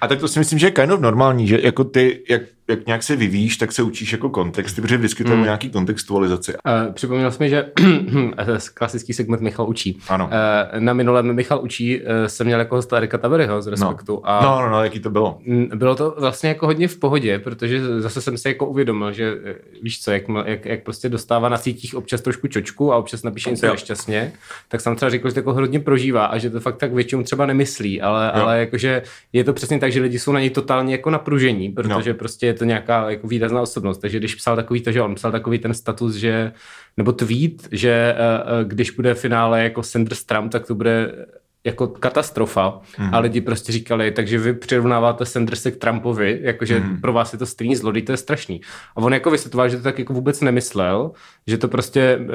[0.00, 2.86] A tak to si myslím, že je kind of normální, že jako ty, jak, jak
[2.86, 5.42] nějak se vyvíjíš, tak se učíš jako kontexty, protože vždycky to mm.
[5.42, 6.52] nějaký kontextualizaci.
[6.52, 7.70] Uh, připomněl jsme, že
[8.74, 9.98] klasický segment Michal učí.
[10.08, 10.24] Ano.
[10.24, 14.12] Uh, na minulém Michal učí uh, jsem měl jako hosta Erika Taberyho z Respektu.
[14.12, 14.30] No.
[14.30, 15.38] A no, no, no, jaký to bylo?
[15.74, 19.34] Bylo to vlastně jako hodně v pohodě, protože zase jsem se jako uvědomil, že
[19.82, 23.50] víš co, jak, jak, jak prostě dostává na sítích občas trošku čočku a občas napíše
[23.50, 24.32] něco nešťastně,
[24.68, 27.22] tak jsem třeba řekl, že to jako hodně prožívá a že to fakt tak většinou
[27.22, 29.02] třeba nemyslí, ale, ale jakože
[29.32, 32.18] je to přesně tak, že lidi jsou na něj totálně jako napružení, protože no.
[32.18, 33.98] prostě je to nějaká jako výrazná osobnost.
[33.98, 36.52] Takže když psal takový to, že on psal takový ten status, že
[36.96, 41.26] nebo tweet, že uh, když bude finále jako Sanders Trump, tak to bude
[41.64, 43.14] jako katastrofa mm.
[43.14, 47.00] a lidi prostě říkali, takže vy přirovnáváte Sanderse k Trumpovi, jakože mm.
[47.00, 48.60] pro vás je to stejný zlodý, to je strašný.
[48.96, 51.12] A on jako vysvětloval, že to tak jako vůbec nemyslel,
[51.46, 52.26] že to prostě, uh,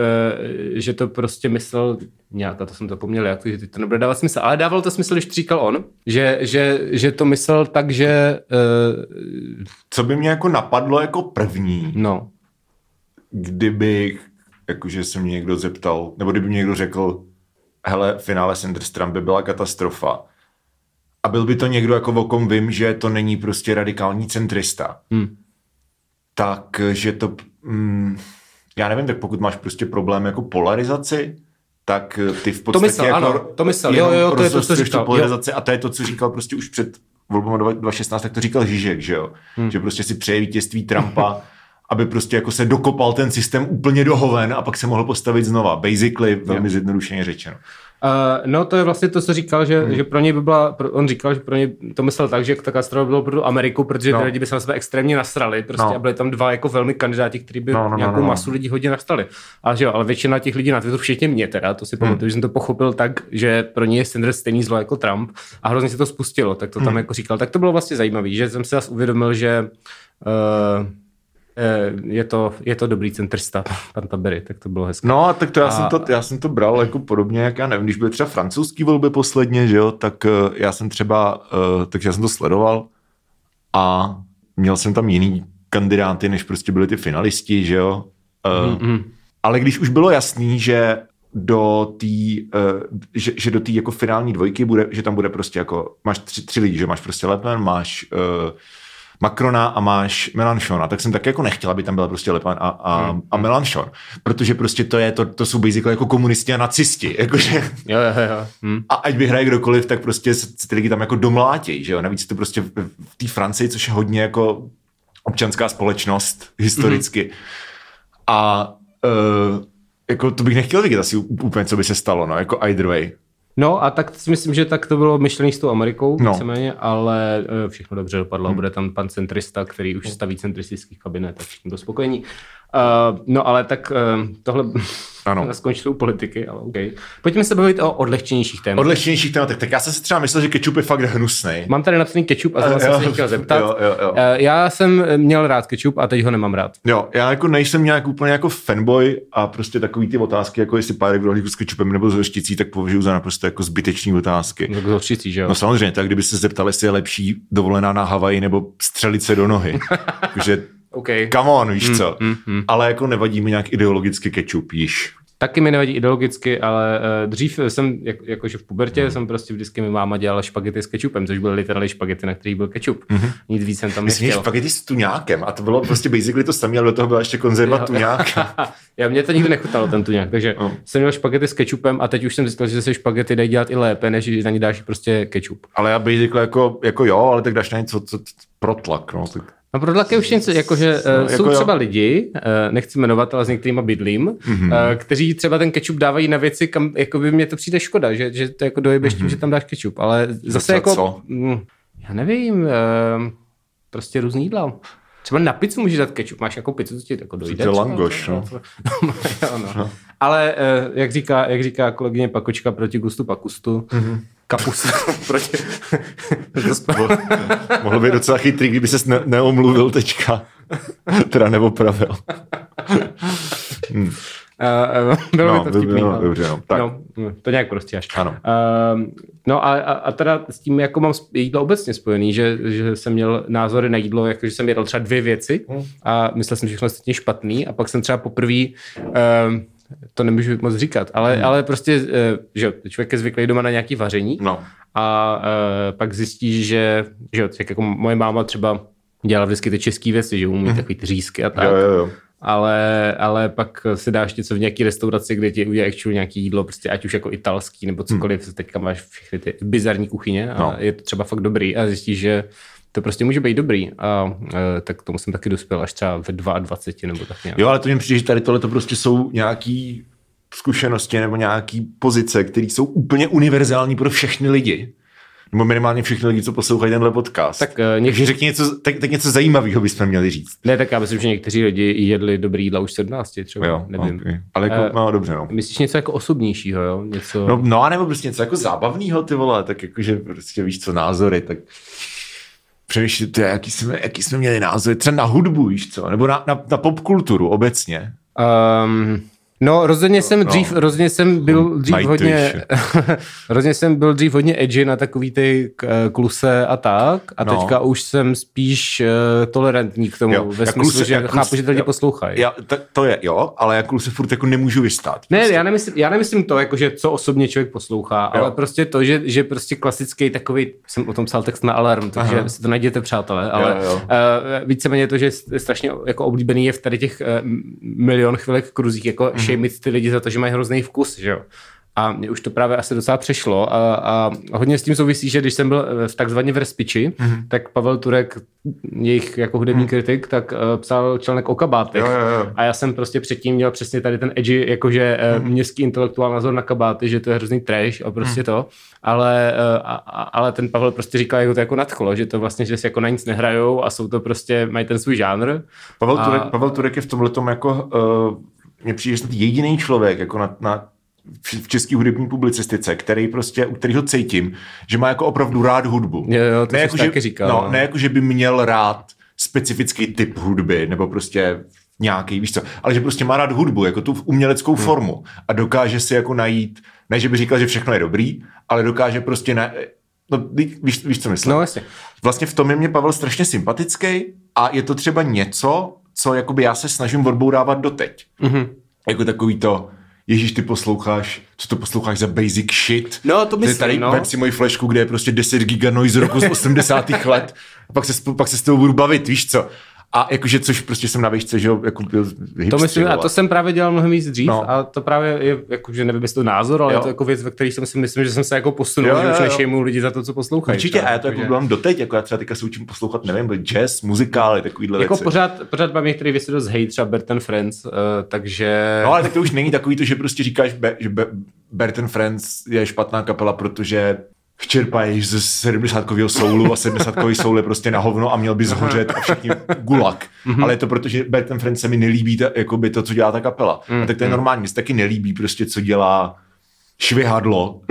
[0.76, 1.98] že to prostě myslel
[2.32, 5.14] nějak, a to jsem zapomněl, jak, že to nebude dávat smysl, ale dával to smysl,
[5.14, 8.40] když to říkal on, že, že, že to myslel tak, že...
[8.52, 12.30] Uh, Co by mě jako napadlo jako první, no.
[13.32, 14.26] kdybych,
[14.70, 17.24] jakože se mě někdo zeptal, nebo kdyby mě někdo řekl,
[17.86, 20.20] hele, finále Sanders Trump by byla katastrofa.
[21.24, 25.00] A byl by to někdo, jako o kom vím, že to není prostě radikální centrista.
[25.12, 25.36] Hmm.
[26.34, 27.36] Tak, že to...
[27.64, 28.20] Mm,
[28.78, 31.36] já nevím, tak pokud máš prostě problém jako polarizaci,
[31.86, 34.62] tak ty v podstatě to myslel, jako ano, to myslel, jo, jo, to je to,
[34.62, 35.06] co říkal.
[35.06, 35.58] polarizaci jo.
[35.58, 36.98] a to je to, co říkal prostě už před
[37.30, 39.34] volbou 2016, tak to říkal Žižek, že jo?
[39.56, 39.72] Hmm.
[39.72, 41.42] Že prostě si přeje vítězství Trumpa
[41.90, 45.46] aby prostě jako se dokopal ten systém úplně do hoven a pak se mohl postavit
[45.46, 45.76] znova.
[45.76, 47.56] Basically, velmi zjednodušeně řečeno.
[48.04, 48.12] Uh,
[48.46, 49.96] no to je vlastně to, co říkal, že, hmm.
[49.96, 52.62] že pro něj by byla, on říkal, že pro něj to myslel tak, že ta
[52.62, 54.20] katastrofa bylo pro Ameriku, protože no.
[54.20, 55.96] ty lidi by se na sebe extrémně nasrali, prostě no.
[55.96, 58.28] a byli tam dva jako velmi kandidáti, kteří by no, no, nějakou no, no.
[58.28, 59.26] masu lidí hodně nastali.
[59.64, 62.22] Ale, že jo, ale většina těch lidí na to včetně mě teda, to si pamatuju,
[62.22, 62.30] hmm.
[62.30, 65.32] že jsem to pochopil tak, že pro něj je Sanders stejný zlo jako Trump
[65.64, 66.98] a hrozně se to spustilo, tak to tam hmm.
[66.98, 67.38] jako říkal.
[67.38, 69.70] Tak to bylo vlastně zajímavé, že jsem si zase uvědomil, že
[70.26, 70.88] uh,
[72.04, 73.64] je to, je to dobrý centrista,
[73.94, 75.08] pan Tabery, tak to bylo hezké.
[75.08, 75.72] No, tak to já, a...
[75.72, 78.84] jsem to, já jsem to bral jako podobně, jak já nevím, když byly třeba francouzský
[78.84, 82.88] volby posledně, že jo, tak uh, já jsem třeba, uh, takže já jsem to sledoval
[83.74, 84.16] a
[84.58, 88.06] měl jsem tam jiný kandidáty, než prostě byli ty finalisti, že jo.
[88.46, 89.04] Mm-hmm.
[89.44, 91.02] Ale když už bylo jasný, že
[91.34, 92.08] do té,
[92.60, 96.20] uh, že, že do té jako finální dvojky bude, že tam bude prostě jako, máš
[96.20, 98.52] tři, tři lidi, že máš prostě Lepen, máš uh,
[99.22, 102.56] Macrona a máš Melanchona, tak jsem taky jako nechtěl, aby tam byla prostě Le Pen
[102.60, 103.22] a, a, Hmm.
[103.32, 103.92] a Melanchon,
[104.24, 108.14] protože prostě to je, to, to jsou basically jako komunisti a nacisti, jakože Jo, jo,
[108.30, 108.48] jo.
[108.64, 108.84] Hm.
[108.90, 112.26] a ať vyhraje kdokoliv, tak prostě se ty lidi tam jako domlátějí, že jo, navíc
[112.26, 112.70] to prostě v,
[113.10, 114.64] v té Francii, což je hodně jako
[115.24, 117.32] občanská společnost historicky Mhm.
[118.28, 118.70] a
[119.06, 119.64] uh,
[120.10, 123.12] jako to bych nechtěl vidět asi úplně, co by se stalo, no, jako either way.
[123.58, 126.32] No a tak si myslím, že tak to bylo myšlený s tou Amerikou, No.
[126.32, 128.48] víceméně, ale eh, všechno dobře dopadlo.
[128.48, 128.56] Hmm.
[128.56, 132.24] Bude tam pan centrista, který už staví centristický kabinet, tak všichni to spokojení.
[132.74, 134.64] Uh, no ale tak uh, tohle
[135.26, 135.54] Ano.
[135.54, 136.76] skončilo u politiky, ale OK.
[137.22, 138.80] Pojďme se bavit o odlehčenějších tématech.
[138.82, 141.66] Odlehčenějších tématech, tak já jsem si třeba myslel, že kečup je fakt hnusnej.
[141.70, 143.00] Mám tady napsaný ketchup a Eh, jsem jo.
[143.00, 143.60] se chtěl zeptat.
[143.60, 144.14] Jo, jo, jo.
[144.16, 146.72] Eh, Já jsem měl rád ketchup a teď ho nemám rád.
[146.86, 150.94] Jo, já jako nejsem nějak úplně jako fanboy a prostě takový ty otázky, jako jestli
[150.94, 154.72] pár rohlíků s kečupem nebo s hořčicí, tak považuji za naprosto jako zbytečné otázky.
[154.74, 155.48] Tak ho všichni, že jo?
[155.48, 159.36] No samozřejmě, tak kdyby se zeptali, jestli je lepší dovolená na Havaji nebo střelit se
[159.36, 159.80] do nohy.
[160.34, 160.64] Takže
[160.96, 161.10] OK.
[161.32, 162.18] come on, víš co.
[162.20, 162.64] mm, mm.
[162.68, 165.14] Ale jako nevadí mi nějak ideologicky kečup, již.
[165.38, 169.12] Taky mi nevadí ideologicky, ale uh, dřív jsem, jak, jakože v pubertě, mm.
[169.12, 172.56] jsem prostě vždycky mi máma dělala špagety s kečupem, což byly literally špagety, na kterých
[172.56, 173.04] byl kečup.
[173.10, 173.32] Mm-hmm.
[173.50, 174.06] Nic víc jsem tam.
[174.06, 174.42] Myslím, nechtěl.
[174.42, 177.38] špagety s tuňákem a to bylo prostě basically to samé, ale do toho byla ještě
[177.38, 177.86] konzerva Jo.
[177.86, 178.56] tuňáka.
[178.98, 180.72] Já mě to nikdy nechutalo, ten tuňák, takže oh.
[180.86, 183.70] jsem měl špagety s kečupem a teď už jsem zjistil, že se špagety dají dělat
[183.70, 185.68] i lépe, než když na ní dáš prostě kečup.
[185.76, 188.24] Ale já basically jako, jako jo, ale tak dáš na něco co, co,
[188.60, 189.28] protlak, no.
[189.28, 189.54] Tak.
[189.76, 191.52] No pro dlaky už něco, jakože No, no, jako jsou jo.
[191.56, 192.42] třeba lidi, uh,
[192.74, 194.38] nechci jmenovat, ale s některýma bydlím, Mhm.
[194.70, 194.90] mm-hmm.
[194.92, 198.14] uh, kteří třeba ten kečup dávají na věci, kam jako by mě to přijde škoda,
[198.14, 199.18] že, že to jako dojebeš mm-hmm.
[199.18, 201.22] tím, že tam dáš kečup, ale zase jako, co?
[201.28, 201.60] mm,
[202.08, 202.70] já nevím, uh,
[203.90, 204.74] prostě různý jídla.
[205.24, 207.64] Třeba na pizzu můžeš dát kečup, máš jako pizzu, co ti jako dojde.
[207.64, 208.44] to je langoš, no.
[209.04, 209.90] no, jo, no.
[210.20, 214.04] Ale uh, jak, říká, jak říká kolegyně Pakočka proti gustu pakustu, Mhm.
[214.14, 214.20] mm-hmm.
[214.48, 214.88] Kapus
[215.28, 215.58] proti...
[216.98, 217.18] Mo-
[217.84, 220.42] Mohlo být docela chytrý, kdyby ses ne- neomluvil teďka.
[221.30, 222.08] teda neopravil.
[223.92, 226.02] Uh, uh, bylo No, by to by- vtipný.
[226.02, 226.80] no, ale- dobře, no, tak.
[226.80, 227.00] no,
[227.42, 228.08] to nějak prostě až.
[228.16, 228.32] Ano.
[228.32, 229.02] Uh,
[229.48, 233.14] no a, a, a teda s tím jako mám jídlo obecně spojený, že, že jsem
[233.14, 235.84] měl názory na jídlo, jako že jsem jedl třeba dvě věci Hmm.
[236.04, 238.66] a myslel jsem, že všechno ostatně špatný a pak jsem třeba poprvé
[239.00, 239.06] uh,
[240.14, 242.08] to nemůžu moc říkat, ale, ale prostě, uh,
[242.56, 244.64] že člověk je zvyklý doma na nějaký vaření No.
[244.96, 248.88] a uh, pak zjistí, že, že tak jako moje máma třeba
[249.26, 252.10] dělala vždycky ty české věci, že umí takový ty řízky a tak Jo, jo, jo.
[252.42, 256.64] ale, ale pak si dáš něco v nějaké restauraci, kde ti udělají actually nějaký jídlo,
[256.64, 258.54] prostě ať už jako italský nebo cokoliv, hmm.
[258.54, 260.76] teďka máš všechny ty bizarní kuchyně a no.
[260.78, 262.44] je to třeba fakt dobrý a zjistíš, že
[262.96, 264.38] to prostě může být dobrý a
[264.78, 267.60] e, tak tomu jsem taky dospěl až třeba ve 22 nebo tak nějak.
[267.60, 270.06] Jo, ale to mi přijde, že tady tohle to prostě jsou nějaký
[270.54, 274.94] zkušenosti nebo nějaký pozice, které jsou úplně univerzální pro všechny lidi.
[275.52, 277.60] Nebo minimálně všechny lidi, co poslouchají tenhle podcast.
[277.60, 280.52] Tak, eh, něk- Takže řekni něco, tak, tak něco zajímavého bychom měli říct.
[280.66, 283.86] Ne, tak já myslím, že někteří lidi jedli dobrý jídla už v 17 třeba, Jo,
[283.88, 284.16] nevím.
[284.16, 284.40] okay.
[284.54, 285.48] Ale jako, Eh, no dobře, no.
[285.52, 287.04] Myslíš něco jako osobnějšího, jo?
[287.04, 287.48] Něco...
[287.48, 290.94] No, no a nebo prostě něco jako zábavného, ty vole, tak jakože prostě víš co,
[290.94, 291.58] názory, tak
[292.88, 296.62] přemýšlím, jaký, jsme, jaký jsme měli názory, třeba na hudbu, víš co, nebo na, na,
[296.72, 298.14] na popkulturu obecně.
[298.86, 299.22] Um,
[299.62, 300.46] no, rozhodně jsem no.
[300.46, 302.54] dřív, rozhodně jsem byl dřív hodně,
[303.50, 307.58] rozhodně jsem byl dřív hodně edgy na takový ty eh, kluse a tak a No.
[307.58, 311.22] teďka už jsem spíš uh, tolerantní k tomu, Jo, ve já smyslu, kluse- že já
[311.22, 312.40] kluse- chápu, že to lidi poslouchají.
[312.40, 315.26] Já, to, to je, jo, ale jako se furt jako nemůžu vystát.
[315.30, 318.42] Ne, já nemyslím, já nemyslím to, jako, že co osobně člověk poslouchá, Jo.
[318.42, 322.10] ale prostě to, že, že prostě klasický takový, jsem o tom psal text na Alarm,
[322.12, 322.50] takže Aha.
[322.50, 323.94] si to najděte, přátelé, ale jo.
[323.96, 324.02] uh,
[324.66, 327.50] víceméně to, že je strašně jako oblíbený je v tady těch uh,
[327.82, 329.45] milion chvilek kruzích, jako Mhm.
[329.46, 331.40] Šejmit ty lidi za to, že mají hrozný vkus, že jo.
[331.98, 335.42] A mě už to právě asi docela přešlo a, a hodně s tím souvisí, že
[335.42, 337.30] když jsem byl eh, v takzvaně v Respiči, Mhm.
[337.32, 337.44] mm-hmm.
[337.48, 338.38] tak Pavel Turek,
[338.92, 339.88] jejich jako hudební mm.
[339.90, 342.02] kritik, tak uh, psal článek o kabátech.
[342.02, 342.52] Jo, jo, jo.
[342.56, 345.50] A já jsem prostě předtím měl přesně tady ten edgy, jakože mm.
[345.52, 348.46] městský intelektuál názor na kabáty, že to je hrozný trash a prostě mm.
[348.46, 348.66] to.
[349.04, 349.54] Ale,
[349.84, 352.78] a, a, ale ten Pavel prostě říkal, jako to jako nadchlo, že to vlastně, že
[352.78, 355.62] si jako na nic nehrajou a jsou to prostě, mají ten svůj žánr.
[356.00, 357.90] Pavel, A- Turek, Pavel Turek je v tomhle jako,
[358.30, 358.38] uh,
[358.86, 360.90] mně přijde snad jediný člověk jako na, na
[361.42, 364.54] v české hudební publicistice, který prostě, u kterého cítím,
[364.90, 366.26] že má jako opravdu rád hudbu.
[366.30, 367.72] Jo, jo, to ne jako, taky že, říkal, No, no.
[367.72, 369.06] ne jako, že by měl rád
[369.38, 371.64] specifický typ hudby, nebo prostě
[372.00, 374.86] nějaký, víš co, ale že prostě má rád hudbu, jako tu uměleckou hmm.
[374.86, 378.84] formu a dokáže si jako najít, ne, že by říkal, že všechno je dobrý, ale
[378.84, 379.72] dokáže prostě na,
[380.32, 381.52] no, ví- víš, víš, co myslím.
[381.52, 381.82] No jasně.
[382.24, 384.24] Vlastně v tom je mě Pavel strašně sympatický
[384.56, 388.26] a je to třeba něco, co jakoby já se snažím odbourávat doteď.
[388.40, 388.56] Mhm.
[388.56, 388.70] Mm-hmm.
[389.08, 389.90] Jako takový to,
[390.28, 393.20] Ježíš, ty posloucháš, co to posloucháš za basic shit?
[393.24, 394.12] No, to myslím, tady no.
[394.12, 397.10] vem si moji flešku, kde je prostě 10 giga noise roku z 80.
[397.26, 397.56] let.
[397.90, 399.68] A pak se, pak se s tebou budu bavit, víš co?
[400.14, 403.18] A jakože, což prostě jsem na výšce, že jo, jako byl hipstři, To myslím, a
[403.18, 404.70] to jsem právě dělal mnohem víc dřív No.
[404.72, 407.00] a to právě je, jako, že nevím, jestli to názor, ale Jo.
[407.00, 409.18] je to jako věc, ve které jsem si myslím, že jsem se jako posunul, Jo,
[409.22, 409.44] že jo, už jo.
[409.46, 410.78] nešejmu lidi za to, co poslouchají.
[410.78, 413.26] Určitě, a já to jako takže- mám doteď, jako já třeba teďka se učím poslouchat,
[413.26, 415.24] nevím, jazz, muzikály, takovýhle Jako věci.
[415.24, 417.92] pořád, pořád mám některé věci dost hate, třeba Bert and Friends, uh,
[418.28, 419.02] takže...
[419.04, 421.28] No ale tak to už není takový to, že prostě říkáš, Be- že Be-
[421.72, 424.18] Bert and Friends je špatná kapela, protože
[424.68, 429.12] čerpají ze 70 soulu a 70 soul je prostě na hovno a měl by zhořet
[429.12, 430.26] a všichni gulag.
[430.46, 430.64] Mhm.
[430.64, 433.14] Ale je to proto, že Bert and Friends se mi nelíbí ta, jakoby to, co
[433.14, 433.82] dělá ta kapela.
[433.90, 434.04] Mhm.
[434.04, 436.36] A tak to je normální, mně se taky nelíbí prostě, co dělá
[437.00, 437.82] švihadlo.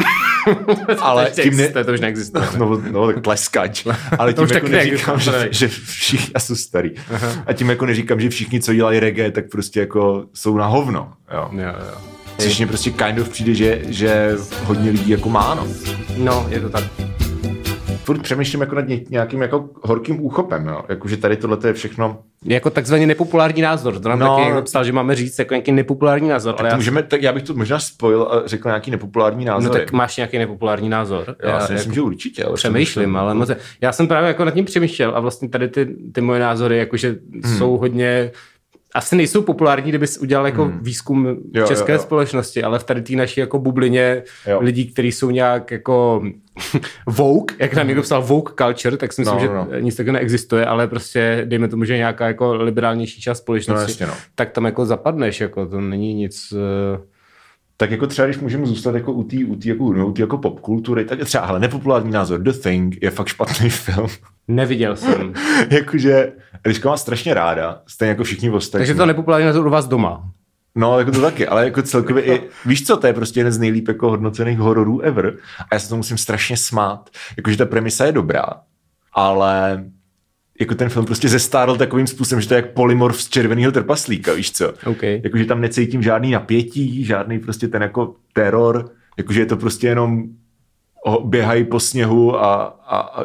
[1.01, 1.69] ale to, tím ne...
[1.69, 2.45] to už neexistuje.
[2.59, 3.87] No, no, tak tleskač.
[4.19, 6.91] Ale To tím už jako neříkám, že, že všichni, já jsem starý.
[7.47, 11.13] A tím jako neříkám, že všichni, co dělají reggae, tak prostě jako jsou na hovno.
[11.33, 11.51] Jo.
[11.53, 12.14] Jo, jo.
[12.39, 14.33] Což mně prostě kind of přijde, že, že
[14.65, 15.67] hodně lidí jako má, no.
[16.17, 16.85] No, je to tak.
[18.05, 20.81] Furt přemýšlím jako nad ně- nějakým jako horkým úchopem, jo.
[20.89, 22.19] Jakože tady tohle je všechno.
[22.45, 23.99] Jako takzvaně nepopulární názor.
[24.01, 24.27] To nám No.
[24.37, 26.55] taky někdo psal, že máme říct jako nějaký nepopulární názor.
[26.59, 29.73] Ale To já, můžeme, tak já bych to možná spojil a řekl nějaký nepopulární názor.
[29.73, 31.37] no tak máš nějaký nepopulární názor.
[31.43, 32.45] já, si jako myslím, že určitě.
[32.45, 35.97] Ale přemýšlím, ale moc, já jsem právě jako nad tím přemýšlel a vlastně tady ty,
[36.13, 37.59] ty moje názory jakože hmm.
[37.59, 38.31] jsou hodně
[38.95, 40.79] asi nejsou populární, kdybys udělal jako hmm.
[40.83, 44.59] výzkum Jo, české jo, jo, společnosti, ale v tady té naší jako bublině Jo.
[44.61, 46.23] lidí, kteří jsou nějak jako
[47.07, 49.67] woke, jak nám někdo psal woke culture, tak si myslím, No, že no.
[49.81, 54.07] nic takového neexistuje, ale prostě dejme tomu, že nějaká jako liberálnější část společnosti, No, jasně,
[54.07, 54.15] no.
[54.35, 56.53] tak tam jako zapadneš, jako to není nic...
[56.57, 57.14] eh,
[57.77, 60.21] Tak jako třeba, když můžeme zůstat jako u té u tý, jako, no, u tý
[60.21, 64.09] jako popkultury, tak třeba, ale nepopulární názor, The Thing je fakt špatný film.
[64.49, 65.33] Neviděl jsem.
[65.71, 66.33] Jakože,
[66.65, 68.81] Eliška má strašně ráda, stejně jako všichni ostatní.
[68.81, 70.31] Takže to nepopulární názor u vás doma.
[70.75, 73.59] No, jako to taky, ale jako celkově i, víš co, to je prostě jeden z
[73.59, 75.37] nejlíp jako hodnocených hororů ever
[75.71, 77.11] a já se to musím strašně smát.
[77.37, 78.47] Jakože ta premisa je dobrá,
[79.13, 79.85] ale
[80.61, 84.33] jako ten film prostě zestárl takovým způsobem, že to je jak polymorf z červeného trpaslíka,
[84.33, 84.73] víš co?
[84.87, 85.03] OK.
[85.03, 90.25] Jakože tam necítím žádný napětí, žádný prostě ten jako teror, jakože je to prostě jenom
[91.25, 93.25] běhají po sněhu a, a, a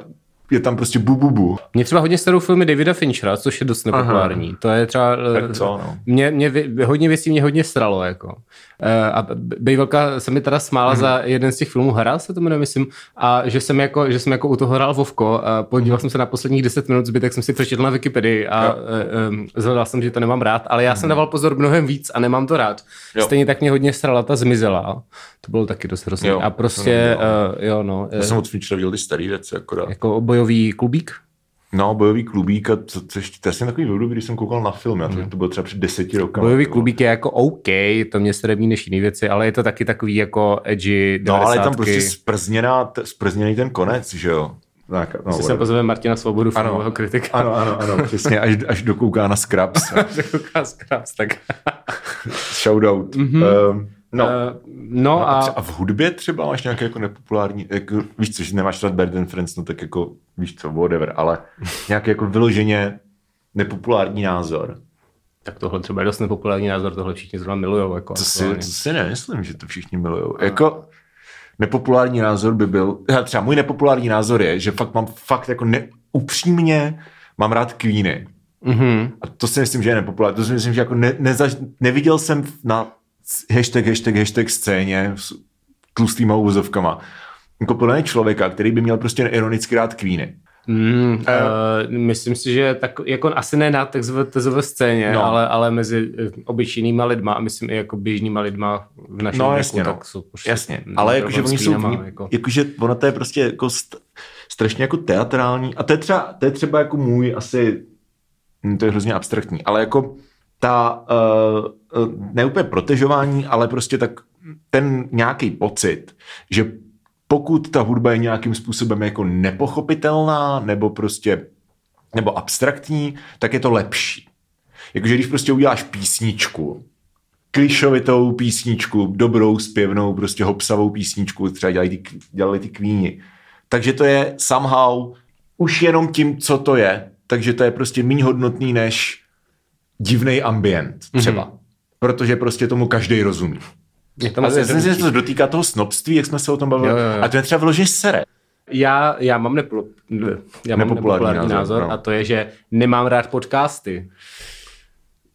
[0.52, 1.58] je tam prostě bu, bu, bu.
[1.74, 4.48] Mě třeba hodně starou filmy Davida Finchera, což je dost nepopulární.
[4.50, 4.58] Aha.
[4.62, 5.16] To je třeba...
[5.34, 5.98] Tak co, no.
[6.06, 6.52] Mě, mě,
[6.86, 8.36] hodně věcí mě hodně stralo, jako.
[8.82, 9.28] Eh, A
[9.60, 11.00] Bejvelka se mi teda smála Mhm.
[11.02, 14.20] za jeden z těch filmů Hra, se to jmenuje, myslím, a že jsem jako, že
[14.20, 16.02] jsem jako u toho hrál Vovko a podíval Mhm.
[16.02, 18.76] jsem se na posledních 10 minut, zbytek jsem si přečetl na Wikipedii a
[19.30, 22.20] um, zhledal jsem, že to nemám rád, ale já jsem dával pozor mnohem víc a
[22.20, 22.82] nemám to rád.
[22.82, 23.20] Mhm.
[23.20, 23.26] Jo.
[23.26, 25.04] Stejně tak mě hodně strala ta zmizela.
[25.42, 26.30] To bylo taky dost hrozné.
[26.30, 27.18] Jo, A prostě,
[27.58, 29.90] uh, jo no, Já jsem od Finchera viděl ty starý věci akorát.
[29.90, 31.12] jako bojový klubík.
[31.74, 34.64] No, bojový klubík a co, co ještě, to je asi takový období, když jsem koukal
[34.64, 36.40] na film, já to, to bylo třeba před deseti roky.
[36.42, 37.68] Bojový klubík je jako OK,
[38.12, 41.36] to mě se líbí než jiný věci, ale je to taky takový jako edgy, No,
[41.46, 41.76] ale je tam 90.
[41.76, 44.52] prostě sprzněná, t- sprzněný ten konec, že jo?
[44.90, 45.58] Tak, no, Si sem whatever.
[45.58, 46.70] pozveme Martina Svobodu, Ano.
[46.70, 47.38] filmového kritika.
[47.38, 49.82] ano, ano, ano, přesně, až, až dokouká na Scraps.
[50.32, 51.30] Kouká zkrás, tak.
[52.64, 53.16] Shoutout.
[53.16, 53.70] Mm-hmm.
[53.72, 54.26] Um, no.
[54.26, 54.32] Uh,
[54.90, 58.56] no A, a, třeba v hudbě třeba máš nějaké jako nepopulární, jako, víš co, že
[58.56, 61.38] nemáš rád Bird and Friends, no tak jako, víš co, whatever, ale
[61.90, 63.00] nějaký jako vyloženě
[63.56, 64.80] nepopulární názor.
[65.44, 67.96] tak tohle třeba je dost nepopulární názor, tohle všichni zrovna milujou.
[67.96, 70.38] Jako To si, to si nemyslím, že to všichni milujou.
[70.42, 70.86] Jako
[71.60, 75.88] nepopulární názor by byl, třeba můj nepopulární názor je, že fakt mám fakt jako ne,
[76.12, 77.04] upřímně
[77.38, 78.28] mám rád Queeny.
[78.62, 79.12] Mhm.
[79.22, 80.36] A to si myslím, že je nepopulární.
[80.36, 82.88] To si myslím, že jako ne, nezaž, neviděl jsem na
[83.54, 85.34] hashtag, hashtag, hashtag scéně s
[85.94, 87.00] tlustýma uvozovkama
[87.62, 90.36] jako podle mě člověka, který by měl prostě ironicky rád Queeny.
[90.68, 95.26] Mm, uh, myslím si, že tak, jako asi ne na takzvané scéně, No.
[95.26, 99.46] ale, ale mezi eh, obyčejnýma lidma a myslím i jako běžnýma lidma v našem No
[99.46, 99.94] věku, jasně, no.
[99.94, 102.04] tak jsou prostě Jasně, ale jakože oni jsou, jako...
[102.06, 102.30] jako.
[102.32, 103.98] jakože ono to je prostě jako st-
[104.50, 107.84] strašně jako teatrální a to je třeba, to je třeba jako můj asi,
[108.66, 110.16] hm, to je hrozně abstraktní, ale jako
[110.60, 111.06] ta,
[111.94, 114.12] uh, uh, ne úplně protežování, ale prostě tak
[114.70, 116.16] ten nějaký pocit,
[116.52, 116.72] že
[117.28, 121.46] pokud ta hudba je nějakým způsobem jako nepochopitelná nebo prostě
[122.16, 124.28] nebo abstraktní, tak je to lepší.
[124.94, 126.86] Jakože když prostě uděláš písničku,
[127.52, 133.22] klišovitou písničku, dobrou, zpěvnou, prostě hopsavou písničku, třeba dělali ty, dělali ty kvíni.
[133.70, 135.14] Takže to je somehow
[135.58, 139.24] už jenom tím, co to je, takže to je prostě méně hodnotný než
[140.00, 141.46] divný ambient třeba.
[141.46, 141.60] Mm-hmm.
[142.00, 143.60] Protože prostě tomu každý rozumí.
[144.24, 145.02] Je to A si myslím, že jednodušší.
[145.02, 146.92] se to dotýká toho snobství, jak jsme se o tom bavili.
[146.92, 147.24] Jo, jo, jo.
[147.24, 148.24] A to je třeba vyloženě sere.
[148.72, 149.84] Já, já mám, nepolo,
[150.68, 151.92] já mám Nepopulární nepopulární názor, názor, no.
[151.92, 154.10] a to je, že nemám rád podcasty.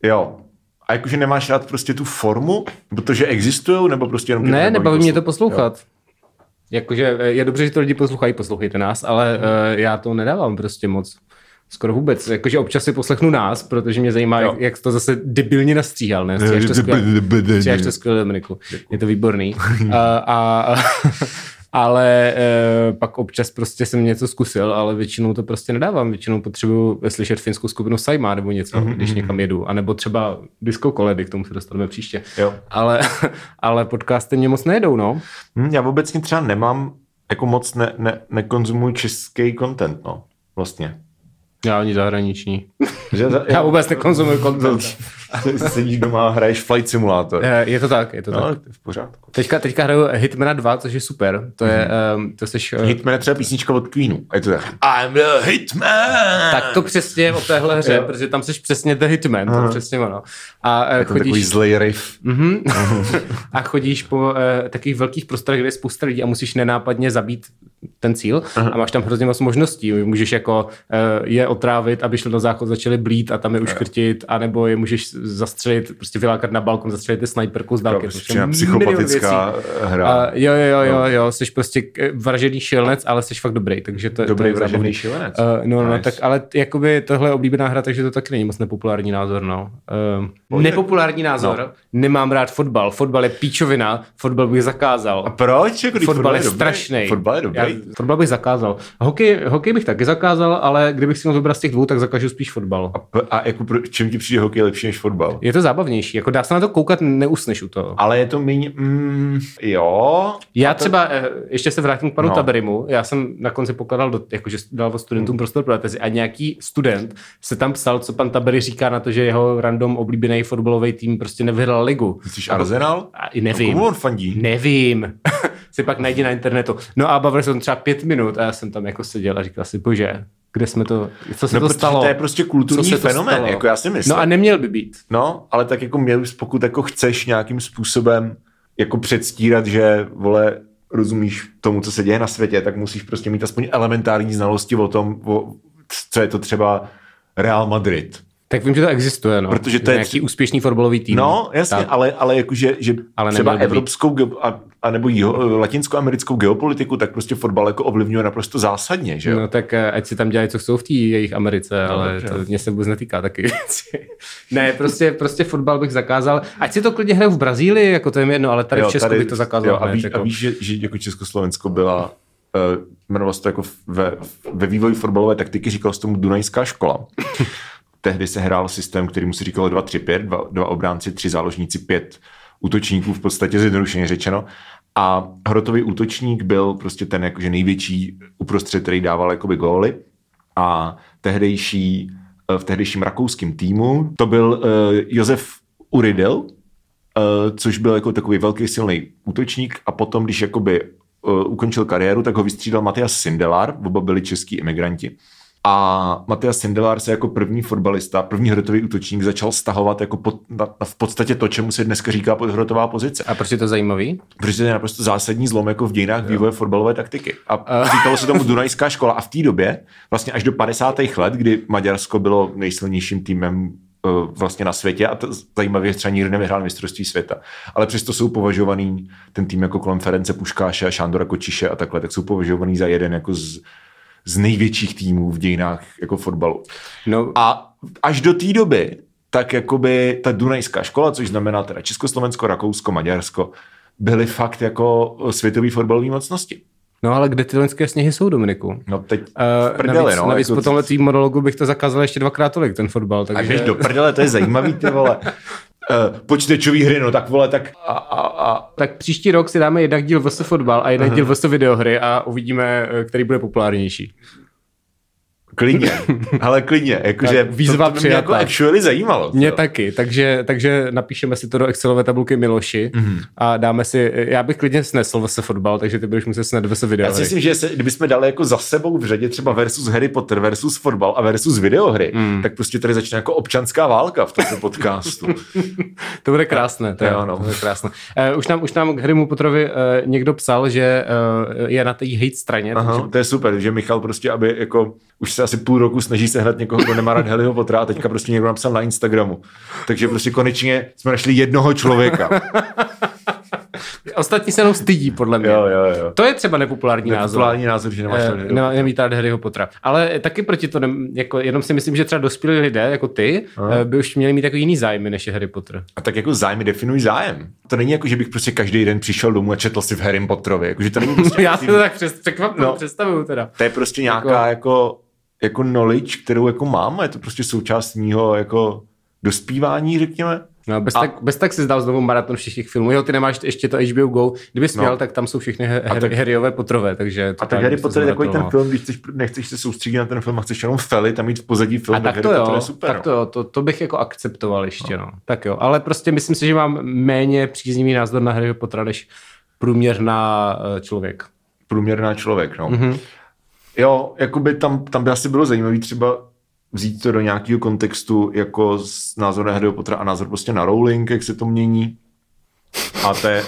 [0.03, 0.37] Jo.
[0.89, 4.51] A jakože nemáš rád prostě tu formu, protože existují, nebo prostě jenom...
[4.51, 5.73] Ne, nebaví mě to poslouchat?
[5.73, 5.95] poslouchat.
[6.71, 10.57] Jakože eh, je dobře, že to lidi poslouchají, poslouchejte nás, ale uh, já to nedávám
[10.57, 11.17] prostě moc.
[11.75, 12.29] Skoro vůbec.
[12.29, 14.49] Jakože občas si poslechnu nás, protože mě zajímá, Jo.
[14.53, 16.27] jak, jak to zase debilně nastříhal.
[16.27, 16.39] Ne?
[16.39, 17.01] Stříháš to skvěle,
[17.85, 18.59] to skvěle, Dominiku.
[18.91, 19.55] Je to výborný.
[19.55, 19.91] Uh,
[20.27, 20.75] a,
[21.73, 22.35] ale
[22.91, 26.11] uh, pak občas prostě jsem něco zkusil, ale většinou to prostě nedávám.
[26.11, 29.69] Většinou potřebuju slyšet finskou skupinu Saima nebo něco, Mhm, když někam jedu.
[29.69, 32.23] A nebo třeba disco koledy, k tomu se dostaneme příště.
[32.39, 32.55] Jo.
[32.71, 33.01] Ale,
[33.59, 35.21] ale podcasty mě moc nejedou, no.
[35.59, 36.95] Hm, já obecně třeba nemám,
[37.31, 40.25] jako moc ne, ne, nekonzumuji český content, no.
[40.57, 41.01] Vlastně.
[41.65, 42.67] Já ani zahraniční.
[43.13, 44.97] Že za, Já vůbec nekonzumuji content.
[45.57, 47.45] Sedíš doma a hraješ Flight Simulator.
[47.45, 48.59] Eh, Je to tak, je to No, tak.
[48.59, 49.31] to je v pořádku.
[49.31, 51.51] Teďka, teďka hraju Hitmana 2, což je super.
[51.57, 52.25] To je, Mhm.
[52.25, 52.73] um, to seš...
[52.73, 54.21] eh, Hitman je třeba písnička od Queenu.
[54.31, 54.75] A je to tak.
[55.05, 56.51] I'm the Hitman!
[56.51, 59.99] Tak to přesně o téhle hře, protože tam seš přesně The Hitman, to je přesně
[59.99, 60.23] ono.
[60.63, 62.19] A je to takový chodíš, zlej riff.
[62.23, 62.63] Mhm.
[63.53, 64.33] a chodíš po uh,
[64.69, 67.47] takových velkých prostorech, kde je spousta lidí a musíš nenápadně zabít
[68.05, 68.71] ten cíl Aha.
[68.71, 69.93] a máš tam hrozně moc možností.
[69.93, 74.25] Můžeš jako uh, je otrávit, aby šli na záchod, začali blít a tam je uškrtit,
[74.29, 78.07] anebo je můžeš zastřelit, prostě vylákat na balkon, zastřelit ty snajperku z dálky.
[78.07, 80.09] Prostě psychopatická hra.
[80.09, 83.81] A jo, jo, jo, jo, jo, jsi prostě eh, vražený šilnec, ale jsi fakt dobrý,
[83.81, 84.93] takže to, Dobrý to je vražený zábavný.
[84.93, 85.35] šílenec.
[85.39, 86.03] Uh, no, no, Nice.
[86.11, 89.71] tak ale jakoby tohle je oblíbená hra, takže to taky není moc nepopulární názor, no.
[90.51, 91.71] Uh, nepopulární názor, no.
[91.93, 95.25] nemám rád fotbal, fotbal je píčovina, fotbal bych zakázal.
[95.27, 95.85] A proč?
[95.85, 96.55] Jako, když Fotbal je dobrý.
[96.55, 97.07] strašný.
[97.09, 97.59] Fotbal je dobrý.
[97.59, 98.77] Já, fotbal bych zakázal.
[99.01, 102.29] Hokej, hokej bych taky zakázal, ale kdybych si měl vybrat z těch dvou, tak zakažu
[102.29, 102.91] spíš fotbal.
[102.95, 105.39] A, p- a jako, pro, čím ti přijde hokej lepší než fotbal?
[105.43, 107.95] Je to zábavnější, jako dá se na to koukat, neusneš u toho.
[107.97, 108.73] Ale je to méně...
[108.77, 110.35] Mm, jo.
[110.55, 112.31] Já třeba, eh, ještě se vrátím k panu No.
[112.31, 112.35] no.
[112.35, 116.59] Taberimu, já jsem na konci pokládal, do, jakože dal studentům prostor pro tezi a nějaký
[116.61, 120.93] student se tam psal, co pan Tabery říká na to, že jeho random oblíbený fotbalový
[120.93, 122.21] tým prostě nevyhrál ligu.
[122.25, 123.07] Myslíš Arsenal?
[123.15, 123.73] A nevím.
[123.73, 124.39] Komu on fandí?
[124.43, 125.13] Nevím.
[125.75, 126.77] si pak najdi na internetu.
[126.97, 129.65] No a bavili jsme třeba pět minut a já jsem tam jako seděl a říkal
[129.65, 132.01] si, bože, kde jsme to, co se No, to stalo?
[132.01, 134.11] to je prostě kulturní fenomén, jako já si myslím.
[134.17, 134.97] No a neměl by být.
[135.11, 138.37] No, ale tak jako měl bys, pokud jako chceš nějakým způsobem
[138.79, 140.61] jako předstírat, že vole,
[140.91, 144.89] rozumíš tomu, co se děje na světě, tak musíš prostě mít aspoň elementární znalosti o
[144.89, 145.53] tom, o,
[146.11, 146.89] co je to třeba
[147.37, 148.23] Real Madrid.
[148.55, 149.49] Tak vím, že to existuje, no.
[149.51, 151.17] Protože to je nějaký tři- úspěšný fotbalový tým.
[151.17, 151.87] No, jasně, Tak.
[151.91, 157.13] ale, ale jakože, že Ale třeba evropskou geo, a, a nebo jiho, latinskoamerickou geopolitiku, tak
[157.13, 159.41] prostě fotbal jako ovlivňuje naprosto zásadně, že jo?
[159.41, 162.21] No tak eh, ať si tam dělají, co chcou v té jejich Americe, No, ale
[162.21, 163.53] to mě se vůbec netýká taky
[164.51, 166.43] ne, prostě, prostě fotbal bych zakázal.
[166.61, 169.09] Ať si to klidně hrajou v Brazílii, jako to je jedno, ale tady v Česku
[169.11, 169.69] bych to zakázal.
[169.71, 170.21] jo, a, víš, jako.
[170.21, 172.13] a víš, že, že jako Československo byla,
[172.77, 174.13] uh, jmenovalo se to jako ve,
[174.53, 177.07] ve vývoji fotbalové taktiky, říkalo se tomu Dunajská škola.
[178.05, 182.21] Tehdy se hrál systém, který mu se říkalo 2-3-5, dva, dva obránci, tři záložníci, pět
[182.61, 184.45] útočníků, v podstatě zjednodušeně řečeno.
[184.95, 189.97] A hrotový útočník byl prostě ten jakože největší uprostřed, který dával jakoby góly.
[190.57, 192.11] A tehdejší,
[192.51, 194.69] eh, v tehdejším rakouském týmu to byl uh,
[195.09, 195.49] Josef
[195.91, 196.47] Uridel, uh,
[197.57, 200.81] což byl jako takový velký silný útočník a potom, když jakoby
[201.23, 205.17] uh, ukončil kariéru, tak ho vystřídal Matias Sindelar, oba byli český imigranti.
[205.67, 210.67] A Matias Sindelar se jako první fotbalista, první hrotový útočník začal stahovat jako pod, na,
[210.81, 213.25] na, v podstatě to, čemu se dneska říká podhrotová pozice.
[213.25, 214.21] A proč je to zajímavý?
[214.37, 217.35] Protože to je naprosto zásadní zlom jako v dějinách vývoje fotbalové taktiky.
[217.49, 221.01] A říkalo se tomu Dunajská škola a v té době, vlastně až do 50.
[221.17, 223.71] let, kdy Maďarsko bylo nejsilnějším týmem
[224.07, 227.35] eh, vlastně na světě a to zajímavě třeba nikdy nevyhrál mistrovství světa.
[227.75, 232.13] Ale přesto jsou považovaný ten tým jako kolem Ference Puškáše, Šándora Kočiše a takhle, tak
[232.13, 233.61] jsou považovaný za jeden jako z,
[234.27, 236.63] z největších týmů v dějinách jako fotbalu.
[237.07, 238.97] No, A až do té doby,
[239.31, 243.51] tak jakoby ta Dunajská škola, což znamená teda Československo, Rakousko, Maďarsko,
[243.99, 246.61] byly fakt jako světový fotbalový mocnosti.
[247.03, 248.83] no ale kde ty loňské sněhy jsou, Dominiku?
[248.87, 250.27] No teď Uh, v prdeli, navíc, no.
[250.29, 253.23] navíc jako, po tomhle tvým monologu bych to zakázal ještě dvakrát tolik, ten fotbal.
[253.23, 253.53] a Takže...
[253.53, 255.19] jdeš do prdele, to je zajímavý, ty vole.
[255.91, 259.83] Uh, počítačový hry, no tak vole, tak a, a, a Tak příští rok si dáme
[259.83, 260.41] jednak díl VS.
[260.41, 261.43] Fotbal a jeden díl VS.
[261.43, 264.13] videohry a uvidíme, eh, který bude populárnější.
[265.55, 265.91] Klidně,
[266.41, 269.31] ale klidně, jakože výzva to, to by mě jako actually zajímalo.
[269.35, 269.57] Mě co?
[269.57, 273.19] taky, takže, takže napíšeme si to do Excelové tabulky Miloši Mhm.
[273.37, 276.85] a dáme si, já bych klidně snesl VS fotbal, takže ty budeš muset snet VS
[276.99, 280.09] Já si myslím, že se, kdybychom dali jako za sebou v řadě třeba versus Harry
[280.09, 282.43] Potter, versus fotbal a versus videohry, mm.
[282.43, 285.27] tak prostě tady začne jako občanská válka v tomto podcastu.
[286.23, 287.37] To bude krásné, to, Jo, no.
[287.37, 287.91] to bude krásné.
[288.33, 289.71] Uh, už, nám, už nám k Harrymu Potterovi uh,
[290.07, 291.05] někdo psal, že
[291.59, 294.55] uh, je na té hate straně, Aha, takže to je super, že Michal prostě, aby
[294.59, 297.87] jako už se asi půl roku snaží sehnat někoho, kdo nemá rád Harryho Pottera a
[297.87, 299.43] teďka prostě někdo napsal na Instagramu.
[299.87, 302.31] Takže prostě konečně jsme našli jednoho člověka.
[304.17, 305.49] Ostatní se jenom stydí, podle mě.
[305.49, 306.13] Jo, jo, jo.
[306.15, 307.39] To je třeba nepopulární názor.
[307.39, 309.69] Nepopulární názor, že nemáš rád Eh, Harryho nemá- Nemít rád Harryho Pottera.
[309.83, 313.45] Ale taky proti to, nem, jako, jenom si myslím, že třeba dospělí lidé, jako ty,
[313.81, 315.85] eh, by už měli mít jako jiný zájmy, než je Harry Potter.
[315.97, 317.47] A tak jako zájmy definují zájem.
[317.69, 320.27] To není jako, že bych prostě každý den přišel domů a četl si v Harry
[320.27, 320.69] Potterovi.
[320.69, 322.73] Jako, že to není prostě Já si to tak přes, překvapil, no.
[322.73, 323.51] představuju teda.
[323.57, 325.01] To je prostě nějaká jako, jako
[325.63, 328.83] knowledge, kterou jako mám je to prostě součást mýho jako
[329.23, 330.41] dospívání, řekněme.
[330.69, 332.93] No, bez, A- tak, bez tak si zdal znovu maraton všech těch filmů.
[332.93, 334.33] Jo, ty nemáš ještě to HBO Go.
[334.53, 334.83] Kdyby jsi No.
[334.85, 336.13] měl, tak tam jsou všechny her, tak- tak...
[336.13, 337.35] Harryové Potterové, takže...
[337.41, 340.07] A tak Harry to Potter je takový ten film, když chceš, nechceš se soustředit na
[340.07, 342.39] ten film a chceš jenom felit a mít v pozadí film, A tak to Harry
[342.39, 342.91] jo, Potter je super.
[342.93, 345.11] tak to jo, to, to bych jako akceptoval ještě, no.
[345.25, 349.09] Tak jo, ale prostě myslím si, že mám méně příznivý názor na Harryho Pottera, než
[349.59, 351.25] průměrná eh, člověk.
[351.69, 352.69] Průměrná člověk, no.
[352.71, 352.91] Mhm.
[352.93, 352.99] Mm-hmm.
[353.77, 356.29] Jo, jakoby tam, tam by asi bylo zajímavé třeba
[356.73, 360.65] vzít to do nějakého kontextu jako s názor na Harryho Pottera a názor prostě na
[360.65, 361.97] Rowling, jak se to mění.
[363.05, 363.45] A to je,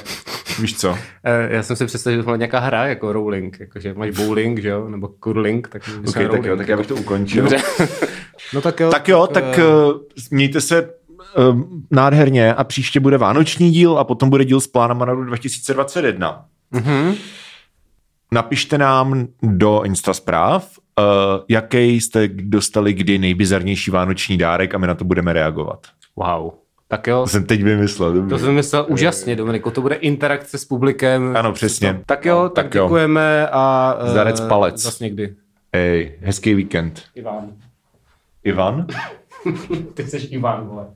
[0.61, 3.95] víš co, Eh, Já jsem si představil, že to byla nějaká hra jako Rowling, jakože
[3.95, 7.43] máš bowling, že jo, nebo curling, tak okay, tak jo, tak já bych to ukončil.
[7.43, 7.59] Dobře.
[8.55, 8.91] no tak jo.
[8.91, 9.93] Tak jo, tak eh, uh,
[10.31, 11.61] mějte se uh,
[11.91, 16.45] nádherně a příště bude vánoční díl a potom bude díl s plánama na rok 2021.
[16.71, 17.15] mhm.
[18.33, 20.69] Napište nám do Insta zpráv,
[20.99, 21.05] uh,
[21.49, 25.87] jaký jste dostali kdy nejbizarnější vánoční dárek a my na to budeme reagovat.
[26.17, 26.51] Wow.
[26.89, 28.13] Tak jo, To jsem teď vymyslel.
[28.13, 28.31] Dobře.
[28.31, 31.37] to jsem myslel úžasně, Dominiko, to bude interakce s publikem.
[31.37, 32.01] Ano, přesně.
[32.07, 32.85] Tak jo, tak, tak jo.
[32.85, 33.97] děkujeme a...
[34.01, 34.77] eh, Zarec palec.
[34.83, 35.35] Zas někdy.
[35.73, 37.03] Ej, hezký víkend.
[37.15, 37.53] Ivan.
[38.45, 38.87] Ivan?
[39.95, 40.87] Ty jsi Ivan, vole.